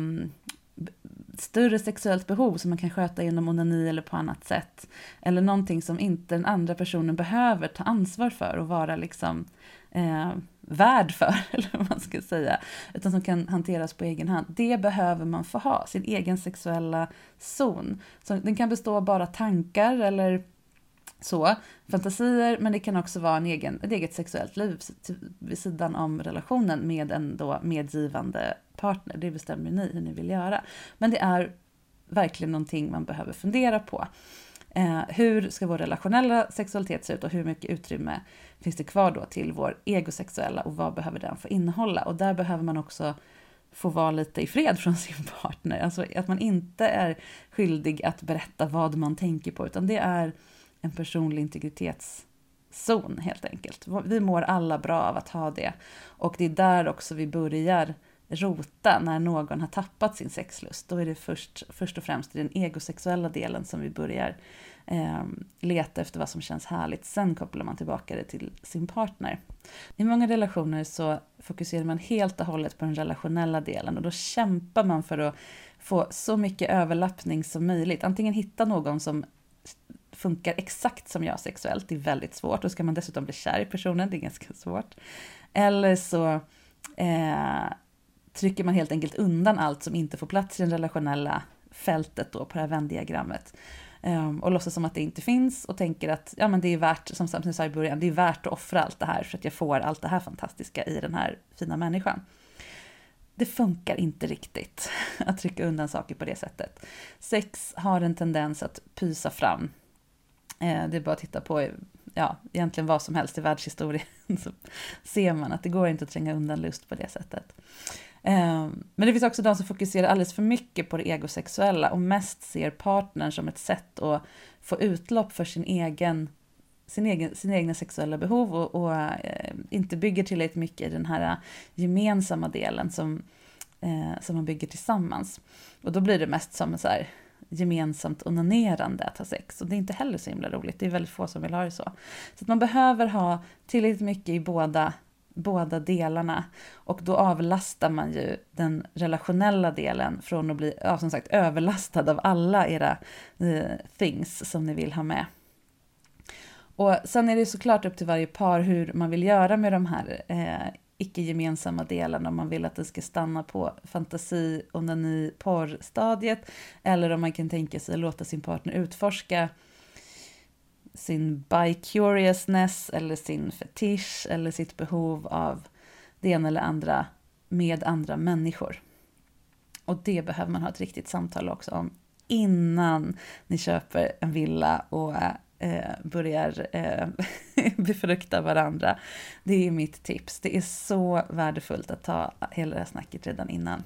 större 1.37 1.79
sexuellt 1.79 2.27
behov 2.27 2.57
som 2.57 2.69
man 2.69 2.77
kan 2.77 2.89
sköta 2.89 3.23
genom 3.23 3.47
onani 3.47 3.89
eller 3.89 4.01
på 4.01 4.17
annat 4.17 4.43
sätt. 4.43 4.87
Eller 5.21 5.41
någonting 5.41 5.81
som 5.81 5.99
inte 5.99 6.35
den 6.35 6.45
andra 6.45 6.75
personen 6.75 7.15
behöver 7.15 7.67
ta 7.67 7.83
ansvar 7.83 8.29
för 8.29 8.57
och 8.57 8.67
vara 8.67 8.95
liksom 8.95 9.45
eh, 9.91 10.31
värd 10.61 11.11
för, 11.11 11.35
eller 11.51 11.69
vad 11.77 11.89
man 11.89 11.99
ska 11.99 12.21
säga, 12.21 12.59
utan 12.93 13.11
som 13.11 13.21
kan 13.21 13.47
hanteras 13.47 13.93
på 13.93 14.03
egen 14.03 14.27
hand. 14.27 14.45
Det 14.49 14.81
behöver 14.81 15.25
man 15.25 15.43
få 15.43 15.57
ha, 15.57 15.87
sin 15.87 16.03
egen 16.03 16.37
sexuella 16.37 17.07
zon. 17.39 18.01
Så 18.23 18.35
den 18.35 18.55
kan 18.55 18.69
bestå 18.69 18.95
av 18.95 19.03
bara 19.03 19.27
tankar 19.27 19.97
eller 19.97 20.43
Så, 21.21 21.55
fantasier, 21.87 22.57
men 22.59 22.71
det 22.71 22.79
kan 22.79 22.95
också 22.95 23.19
vara 23.19 23.37
en 23.37 23.45
egen, 23.45 23.79
ett 23.83 23.91
eget 23.91 24.13
sexuellt 24.13 24.57
liv 24.57 24.79
vid 25.39 25.57
sidan 25.57 25.95
om 25.95 26.21
relationen 26.23 26.87
med 26.87 27.11
en 27.11 27.37
då 27.37 27.59
medgivande 27.63 28.57
partner. 28.75 29.17
Det 29.17 29.31
bestämmer 29.31 29.71
ni 29.71 29.89
hur 29.93 30.01
ni 30.01 30.13
vill 30.13 30.29
göra. 30.29 30.63
Men 30.97 31.11
det 31.11 31.19
är 31.19 31.51
verkligen 32.09 32.51
någonting 32.51 32.91
man 32.91 33.05
behöver 33.05 33.33
fundera 33.33 33.79
på. 33.79 34.07
Eh, 34.75 35.01
hur 35.09 35.49
ska 35.49 35.67
vår 35.67 35.77
relationella 35.77 36.47
sexualitet 36.51 37.05
se 37.05 37.13
ut 37.13 37.23
och 37.23 37.29
hur 37.29 37.43
mycket 37.43 37.69
utrymme 37.69 38.21
finns 38.59 38.75
det 38.75 38.83
kvar 38.83 39.11
då 39.11 39.25
till 39.25 39.53
vår 39.53 39.77
egosexuella 39.85 40.61
och 40.61 40.75
vad 40.75 40.93
behöver 40.93 41.19
den 41.19 41.37
få 41.37 41.47
innehålla? 41.47 42.01
Och 42.01 42.15
där 42.15 42.33
behöver 42.33 42.63
man 42.63 42.77
också 42.77 43.15
få 43.71 43.89
vara 43.89 44.11
lite 44.11 44.41
i 44.41 44.47
fred 44.47 44.79
från 44.79 44.95
sin 44.95 45.25
partner. 45.41 45.79
Alltså 45.79 46.05
att 46.15 46.27
man 46.27 46.39
inte 46.39 46.87
är 46.87 47.17
skyldig 47.51 48.05
att 48.05 48.21
berätta 48.21 48.65
vad 48.65 48.95
man 48.95 49.15
tänker 49.15 49.51
på, 49.51 49.65
utan 49.65 49.87
det 49.87 49.97
är 49.97 50.33
en 50.81 50.91
personlig 50.91 51.41
integritetszon 51.41 53.17
helt 53.21 53.45
enkelt. 53.45 53.87
Vi 54.05 54.19
mår 54.19 54.41
alla 54.41 54.77
bra 54.77 55.01
av 55.01 55.17
att 55.17 55.29
ha 55.29 55.51
det. 55.51 55.73
Och 56.01 56.35
det 56.37 56.45
är 56.45 56.49
där 56.49 56.87
också 56.87 57.15
vi 57.15 57.27
börjar 57.27 57.93
rota 58.29 58.99
när 58.99 59.19
någon 59.19 59.61
har 59.61 59.67
tappat 59.67 60.15
sin 60.15 60.29
sexlust. 60.29 60.89
Då 60.89 60.97
är 60.97 61.05
det 61.05 61.15
först, 61.15 61.63
först 61.69 61.97
och 61.97 62.03
främst 62.03 62.35
i 62.35 62.39
den 62.39 62.57
egosexuella 62.57 63.29
delen 63.29 63.65
som 63.65 63.81
vi 63.81 63.89
börjar 63.89 64.37
eh, 64.85 65.23
leta 65.59 66.01
efter 66.01 66.19
vad 66.19 66.29
som 66.29 66.41
känns 66.41 66.65
härligt. 66.65 67.05
Sen 67.05 67.35
kopplar 67.35 67.65
man 67.65 67.75
tillbaka 67.75 68.15
det 68.15 68.23
till 68.23 68.51
sin 68.63 68.87
partner. 68.87 69.39
I 69.95 70.03
många 70.03 70.27
relationer 70.27 70.83
så 70.83 71.19
fokuserar 71.39 71.83
man 71.83 71.97
helt 71.97 72.39
och 72.39 72.45
hållet 72.45 72.77
på 72.77 72.85
den 72.85 72.95
relationella 72.95 73.61
delen 73.61 73.97
och 73.97 74.03
då 74.03 74.11
kämpar 74.11 74.83
man 74.83 75.03
för 75.03 75.17
att 75.17 75.35
få 75.79 76.07
så 76.09 76.37
mycket 76.37 76.69
överlappning 76.69 77.43
som 77.43 77.67
möjligt. 77.67 78.03
Antingen 78.03 78.33
hitta 78.33 78.65
någon 78.65 78.99
som 78.99 79.25
funkar 80.11 80.53
exakt 80.57 81.09
som 81.09 81.23
jag 81.23 81.39
sexuellt, 81.39 81.87
det 81.87 81.95
är 81.95 81.99
väldigt 81.99 82.35
svårt. 82.35 82.61
Då 82.61 82.69
ska 82.69 82.83
man 82.83 82.93
dessutom 82.93 83.23
bli 83.23 83.33
kär 83.33 83.59
i 83.59 83.65
personen, 83.65 84.09
det 84.09 84.17
är 84.17 84.21
ganska 84.21 84.53
svårt. 84.53 84.95
Eller 85.53 85.95
så 85.95 86.39
eh, 86.97 87.65
trycker 88.33 88.63
man 88.63 88.73
helt 88.73 88.91
enkelt 88.91 89.15
undan 89.15 89.59
allt 89.59 89.83
som 89.83 89.95
inte 89.95 90.17
får 90.17 90.27
plats 90.27 90.59
i 90.59 90.65
det 90.65 90.73
relationella 90.73 91.43
fältet 91.71 92.31
då 92.31 92.45
på 92.45 92.53
det 92.53 92.59
här 92.59 92.67
vändiagrammet. 92.67 93.53
Um, 94.03 94.43
och 94.43 94.51
låtsas 94.51 94.73
som 94.73 94.85
att 94.85 94.93
det 94.93 95.01
inte 95.01 95.21
finns 95.21 95.65
och 95.65 95.77
tänker 95.77 96.09
att 96.09 96.33
ja, 96.37 96.47
men 96.47 96.61
det 96.61 96.73
är 96.73 96.77
värt, 96.77 97.09
som 97.09 97.27
Samson 97.27 97.53
sa 97.53 97.65
i 97.65 97.69
början, 97.69 97.99
det 97.99 98.07
är 98.07 98.11
värt 98.11 98.45
att 98.45 98.53
offra 98.53 98.83
allt 98.83 98.99
det 98.99 99.05
här 99.05 99.23
för 99.23 99.37
att 99.37 99.43
jag 99.43 99.53
får 99.53 99.79
allt 99.79 100.01
det 100.01 100.07
här 100.07 100.19
fantastiska 100.19 100.83
i 100.83 100.99
den 100.99 101.13
här 101.13 101.37
fina 101.55 101.77
människan. 101.77 102.21
Det 103.35 103.45
funkar 103.45 103.95
inte 103.95 104.27
riktigt 104.27 104.89
att 105.17 105.37
trycka 105.37 105.65
undan 105.65 105.87
saker 105.87 106.15
på 106.15 106.25
det 106.25 106.35
sättet. 106.35 106.85
Sex 107.19 107.73
har 107.77 108.01
en 108.01 108.15
tendens 108.15 108.63
att 108.63 108.79
pysa 108.95 109.29
fram. 109.29 109.69
Eh, 110.59 110.87
det 110.87 110.97
är 110.97 111.01
bara 111.01 111.11
att 111.11 111.19
titta 111.19 111.41
på 111.41 111.67
ja, 112.13 112.37
egentligen 112.53 112.87
vad 112.87 113.01
som 113.01 113.15
helst 113.15 113.37
i 113.37 113.41
världshistorien 113.41 114.05
så 114.43 114.51
ser 115.03 115.33
man 115.33 115.51
att 115.51 115.63
det 115.63 115.69
går 115.69 115.87
inte 115.87 116.03
att 116.03 116.11
tränga 116.11 116.33
undan 116.33 116.61
lust 116.61 116.89
på 116.89 116.95
det 116.95 117.09
sättet. 117.11 117.53
Ehm, 118.23 118.83
men 118.95 119.05
det 119.05 119.13
finns 119.13 119.23
också 119.23 119.41
de 119.41 119.55
som 119.55 119.65
fokuserar 119.65 120.07
alldeles 120.07 120.33
för 120.33 120.41
mycket 120.41 120.89
på 120.89 120.97
det 120.97 121.07
egosexuella 121.07 121.91
och 121.91 122.01
mest 122.01 122.43
ser 122.43 122.69
partnern 122.69 123.31
som 123.31 123.47
ett 123.47 123.57
sätt 123.57 123.99
att 123.99 124.23
få 124.61 124.81
utlopp 124.81 125.31
för 125.31 125.45
sin 125.45 125.63
egen, 125.63 126.29
sin 126.87 127.05
egen, 127.05 127.35
sina 127.35 127.55
egna 127.55 127.73
sexuella 127.73 128.17
behov 128.17 128.55
och, 128.55 128.75
och 128.75 128.95
eh, 128.95 129.53
inte 129.69 129.97
bygger 129.97 130.23
tillräckligt 130.23 130.55
mycket 130.55 130.87
i 130.87 130.93
den 130.93 131.05
här 131.05 131.31
eh, 131.31 131.37
gemensamma 131.75 132.47
delen 132.47 132.91
som, 132.91 133.23
eh, 133.81 134.21
som 134.21 134.35
man 134.35 134.45
bygger 134.45 134.67
tillsammans. 134.67 135.41
Och 135.81 135.91
då 135.91 136.01
blir 136.01 136.19
det 136.19 136.27
mest 136.27 136.53
som 136.53 136.77
så 136.77 136.87
här 136.87 137.07
gemensamt 137.49 138.23
onanerande 138.25 139.03
att 139.03 139.17
ha 139.17 139.25
sex. 139.25 139.61
Och 139.61 139.67
det 139.67 139.75
är 139.75 139.77
inte 139.77 139.93
heller 139.93 140.17
så 140.17 140.29
himla 140.29 140.49
roligt. 140.49 140.79
Det 140.79 140.85
är 140.85 140.89
väldigt 140.89 141.11
få 141.11 141.27
som 141.27 141.41
vill 141.41 141.53
ha 141.53 141.63
det 141.63 141.71
så. 141.71 141.91
Så 142.35 142.43
att 142.43 142.47
man 142.47 142.59
behöver 142.59 143.07
ha 143.07 143.43
tillräckligt 143.67 144.01
mycket 144.01 144.29
i 144.29 144.39
båda 144.39 144.93
båda 145.39 145.79
delarna. 145.79 146.43
Och 146.73 146.99
då 147.03 147.15
avlastar 147.15 147.89
man 147.89 148.11
ju 148.11 148.37
den 148.51 148.87
relationella 148.93 149.71
delen 149.71 150.21
från 150.21 150.51
att 150.51 150.57
bli, 150.57 150.73
ja, 150.81 150.97
som 150.97 151.11
sagt, 151.11 151.27
överlastad 151.27 152.11
av 152.11 152.19
alla 152.23 152.67
era 152.67 152.97
eh, 153.37 153.77
things 153.97 154.49
som 154.49 154.65
ni 154.65 154.73
vill 154.73 154.93
ha 154.93 155.03
med. 155.03 155.25
Och 156.75 156.95
sen 157.05 157.29
är 157.29 157.35
det 157.35 157.45
såklart 157.45 157.85
upp 157.85 157.97
till 157.97 158.07
varje 158.07 158.27
par 158.27 158.59
hur 158.59 158.93
man 158.93 159.09
vill 159.09 159.23
göra 159.23 159.57
med 159.57 159.73
de 159.73 159.85
här 159.85 160.21
eh, 160.27 160.79
icke-gemensamma 160.97 161.83
delarna, 161.83 162.29
om 162.29 162.35
man 162.35 162.49
vill 162.49 162.65
att 162.65 162.75
det 162.75 162.85
ska 162.85 163.01
stanna 163.01 163.43
på 163.43 163.73
fantasi, 163.83 164.61
onani, 164.71 165.31
porrstadiet, 165.37 166.51
eller 166.83 167.09
om 167.09 167.21
man 167.21 167.31
kan 167.31 167.49
tänka 167.49 167.79
sig 167.79 167.93
att 167.93 167.99
låta 167.99 168.25
sin 168.25 168.41
partner 168.41 168.73
utforska 168.73 169.49
sin 170.99 171.43
bi-curiousness 171.49 172.89
eller 172.93 173.15
sin 173.15 173.51
fetisch 173.51 174.27
eller 174.29 174.51
sitt 174.51 174.77
behov 174.77 175.27
av 175.27 175.67
det 176.19 176.29
ena 176.29 176.47
eller 176.47 176.61
andra 176.61 177.05
med 177.47 177.83
andra 177.83 178.17
människor. 178.17 178.81
Och 179.85 180.01
det 180.03 180.21
behöver 180.25 180.51
man 180.51 180.61
ha 180.61 180.69
ett 180.69 180.79
riktigt 180.79 181.07
samtal 181.07 181.49
också 181.49 181.71
om 181.71 181.91
innan 182.27 183.17
ni 183.47 183.57
köper 183.57 184.11
en 184.19 184.31
villa 184.31 184.85
och 184.89 185.15
eh, 185.59 185.93
börjar 186.03 186.67
eh, 186.71 187.07
befrukta 187.77 188.41
varandra. 188.41 188.99
Det 189.43 189.67
är 189.67 189.71
mitt 189.71 190.03
tips. 190.03 190.39
Det 190.39 190.57
är 190.57 190.61
så 190.61 191.21
värdefullt 191.29 191.91
att 191.91 192.03
ta 192.03 192.33
hela 192.51 192.73
det 192.73 192.79
här 192.79 192.85
snacket 192.85 193.27
redan 193.27 193.49
innan. 193.49 193.83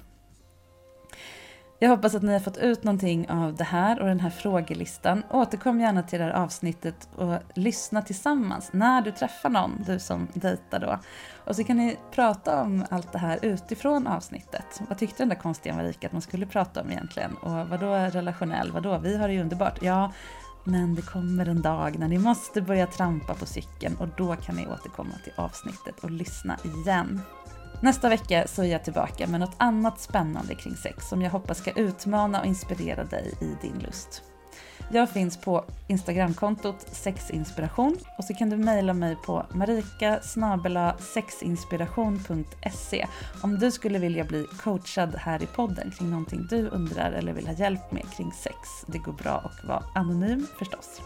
Jag 1.78 1.90
hoppas 1.90 2.14
att 2.14 2.22
ni 2.22 2.32
har 2.32 2.40
fått 2.40 2.56
ut 2.56 2.84
någonting 2.84 3.30
av 3.30 3.54
det 3.54 3.64
här 3.64 4.00
och 4.00 4.06
den 4.06 4.20
här 4.20 4.30
frågelistan. 4.30 5.22
Återkom 5.30 5.80
gärna 5.80 6.02
till 6.02 6.18
det 6.18 6.24
här 6.24 6.32
avsnittet 6.32 7.08
och 7.16 7.34
lyssna 7.54 8.02
tillsammans 8.02 8.70
när 8.72 9.02
du 9.02 9.10
träffar 9.10 9.48
någon, 9.50 9.84
du 9.86 9.98
som 9.98 10.28
dejtar 10.34 10.80
då. 10.80 10.98
Och 11.44 11.56
så 11.56 11.64
kan 11.64 11.76
ni 11.76 11.96
prata 12.10 12.62
om 12.62 12.84
allt 12.90 13.12
det 13.12 13.18
här 13.18 13.38
utifrån 13.42 14.06
avsnittet. 14.06 14.80
Vad 14.88 14.98
tyckte 14.98 15.22
den 15.22 15.28
där 15.28 15.36
konstiga 15.36 15.74
Marika 15.74 16.06
att 16.06 16.12
man 16.12 16.22
skulle 16.22 16.46
prata 16.46 16.80
om 16.80 16.90
egentligen? 16.90 17.34
Och 17.34 17.68
vadå 17.68 17.94
relationell? 17.94 18.72
Vadå. 18.72 18.98
Vi 18.98 19.16
har 19.16 19.28
det 19.28 19.34
ju 19.34 19.40
underbart. 19.40 19.82
Ja, 19.82 20.12
men 20.64 20.94
det 20.94 21.02
kommer 21.02 21.48
en 21.48 21.62
dag 21.62 21.98
när 21.98 22.08
ni 22.08 22.18
måste 22.18 22.62
börja 22.62 22.86
trampa 22.86 23.34
på 23.34 23.46
cykeln 23.46 23.96
och 23.96 24.08
då 24.16 24.36
kan 24.36 24.56
ni 24.56 24.66
återkomma 24.66 25.14
till 25.24 25.32
avsnittet 25.36 26.04
och 26.04 26.10
lyssna 26.10 26.56
igen. 26.64 27.20
Nästa 27.80 28.08
vecka 28.08 28.46
så 28.46 28.62
är 28.62 28.66
jag 28.66 28.84
tillbaka 28.84 29.26
med 29.26 29.40
något 29.40 29.56
annat 29.56 30.00
spännande 30.00 30.54
kring 30.54 30.76
sex 30.76 31.08
som 31.08 31.22
jag 31.22 31.30
hoppas 31.30 31.58
ska 31.58 31.70
utmana 31.70 32.40
och 32.40 32.46
inspirera 32.46 33.04
dig 33.04 33.32
i 33.40 33.66
din 33.66 33.78
lust. 33.78 34.22
Jag 34.88 35.10
finns 35.10 35.36
på 35.36 35.64
Instagramkontot 35.86 36.86
sexinspiration 36.92 37.98
och 38.18 38.24
så 38.24 38.34
kan 38.34 38.50
du 38.50 38.56
mejla 38.56 38.94
mig 38.94 39.16
på 39.26 39.46
marika 39.50 40.20
sexinspiration.se 40.98 43.06
om 43.42 43.58
du 43.58 43.70
skulle 43.70 43.98
vilja 43.98 44.24
bli 44.24 44.46
coachad 44.62 45.14
här 45.14 45.42
i 45.42 45.46
podden 45.46 45.90
kring 45.90 46.10
någonting 46.10 46.46
du 46.50 46.68
undrar 46.68 47.12
eller 47.12 47.32
vill 47.32 47.46
ha 47.46 47.54
hjälp 47.54 47.92
med 47.92 48.04
kring 48.16 48.32
sex. 48.32 48.56
Det 48.86 48.98
går 48.98 49.12
bra 49.12 49.32
att 49.32 49.64
vara 49.64 49.82
anonym 49.94 50.46
förstås. 50.58 51.00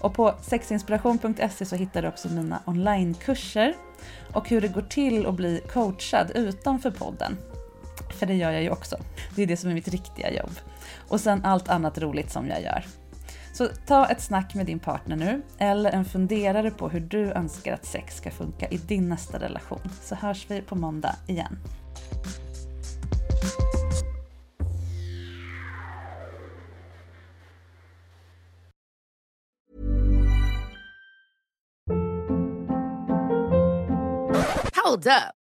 Och 0.00 0.14
på 0.14 0.34
sexinspiration.se 0.42 1.64
så 1.64 1.76
hittar 1.76 2.02
du 2.02 2.08
också 2.08 2.28
mina 2.28 2.62
onlinekurser 2.64 3.74
och 4.32 4.48
hur 4.48 4.60
det 4.60 4.68
går 4.68 4.82
till 4.82 5.26
att 5.26 5.34
bli 5.34 5.60
coachad 5.72 6.30
utanför 6.34 6.90
podden. 6.90 7.36
För 8.18 8.26
det 8.26 8.34
gör 8.34 8.50
jag 8.50 8.62
ju 8.62 8.70
också. 8.70 8.96
Det 9.36 9.42
är 9.42 9.46
det 9.46 9.56
som 9.56 9.70
är 9.70 9.74
mitt 9.74 9.88
riktiga 9.88 10.32
jobb. 10.32 10.52
Och 11.08 11.20
sen 11.20 11.44
allt 11.44 11.68
annat 11.68 11.98
roligt 11.98 12.30
som 12.30 12.48
jag 12.48 12.62
gör. 12.62 12.84
Så 13.56 13.68
ta 13.86 14.06
ett 14.06 14.20
snack 14.20 14.54
med 14.54 14.66
din 14.66 14.78
partner 14.78 15.16
nu, 15.16 15.42
eller 15.58 15.90
en 15.90 16.04
funderare 16.04 16.70
på 16.70 16.88
hur 16.88 17.00
du 17.00 17.32
önskar 17.32 17.74
att 17.74 17.84
sex 17.84 18.16
ska 18.16 18.30
funka 18.30 18.68
i 18.68 18.76
din 18.76 19.08
nästa 19.08 19.38
relation. 19.38 19.80
Så 20.02 20.14
hörs 20.14 20.46
vi 20.48 20.60
på 20.60 20.74
måndag 20.74 21.16
igen. 21.26 21.58
Hold 34.84 35.06
up. 35.06 35.45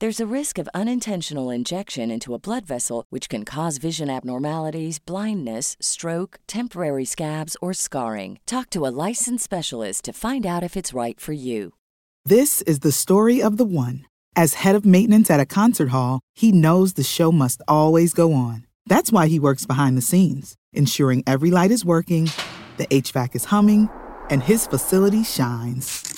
There's 0.00 0.20
a 0.20 0.32
risk 0.32 0.58
of 0.58 0.68
unintentional 0.74 1.50
injection 1.50 2.08
into 2.08 2.32
a 2.32 2.38
blood 2.38 2.64
vessel, 2.64 3.04
which 3.10 3.28
can 3.28 3.44
cause 3.44 3.78
vision 3.78 4.08
abnormalities, 4.08 5.00
blindness, 5.00 5.76
stroke, 5.80 6.38
temporary 6.46 7.04
scabs, 7.04 7.56
or 7.60 7.72
scarring. 7.72 8.38
Talk 8.46 8.70
to 8.70 8.86
a 8.86 8.94
licensed 9.08 9.42
specialist 9.42 10.04
to 10.04 10.12
find 10.12 10.46
out 10.46 10.62
if 10.62 10.76
it's 10.76 10.94
right 10.94 11.18
for 11.18 11.32
you. 11.32 11.72
This 12.24 12.62
is 12.62 12.78
the 12.78 12.92
story 12.92 13.42
of 13.42 13.56
the 13.56 13.64
one. 13.64 14.06
As 14.36 14.54
head 14.54 14.76
of 14.76 14.86
maintenance 14.86 15.30
at 15.30 15.40
a 15.40 15.46
concert 15.46 15.88
hall, 15.88 16.20
he 16.32 16.52
knows 16.52 16.92
the 16.92 17.02
show 17.02 17.32
must 17.32 17.60
always 17.66 18.14
go 18.14 18.32
on. 18.32 18.66
That's 18.86 19.10
why 19.10 19.26
he 19.26 19.40
works 19.40 19.66
behind 19.66 19.96
the 19.96 20.08
scenes, 20.12 20.54
ensuring 20.72 21.24
every 21.26 21.50
light 21.50 21.72
is 21.72 21.84
working, 21.84 22.30
the 22.76 22.86
HVAC 22.86 23.34
is 23.34 23.46
humming, 23.46 23.88
and 24.30 24.44
his 24.44 24.64
facility 24.64 25.24
shines. 25.24 26.17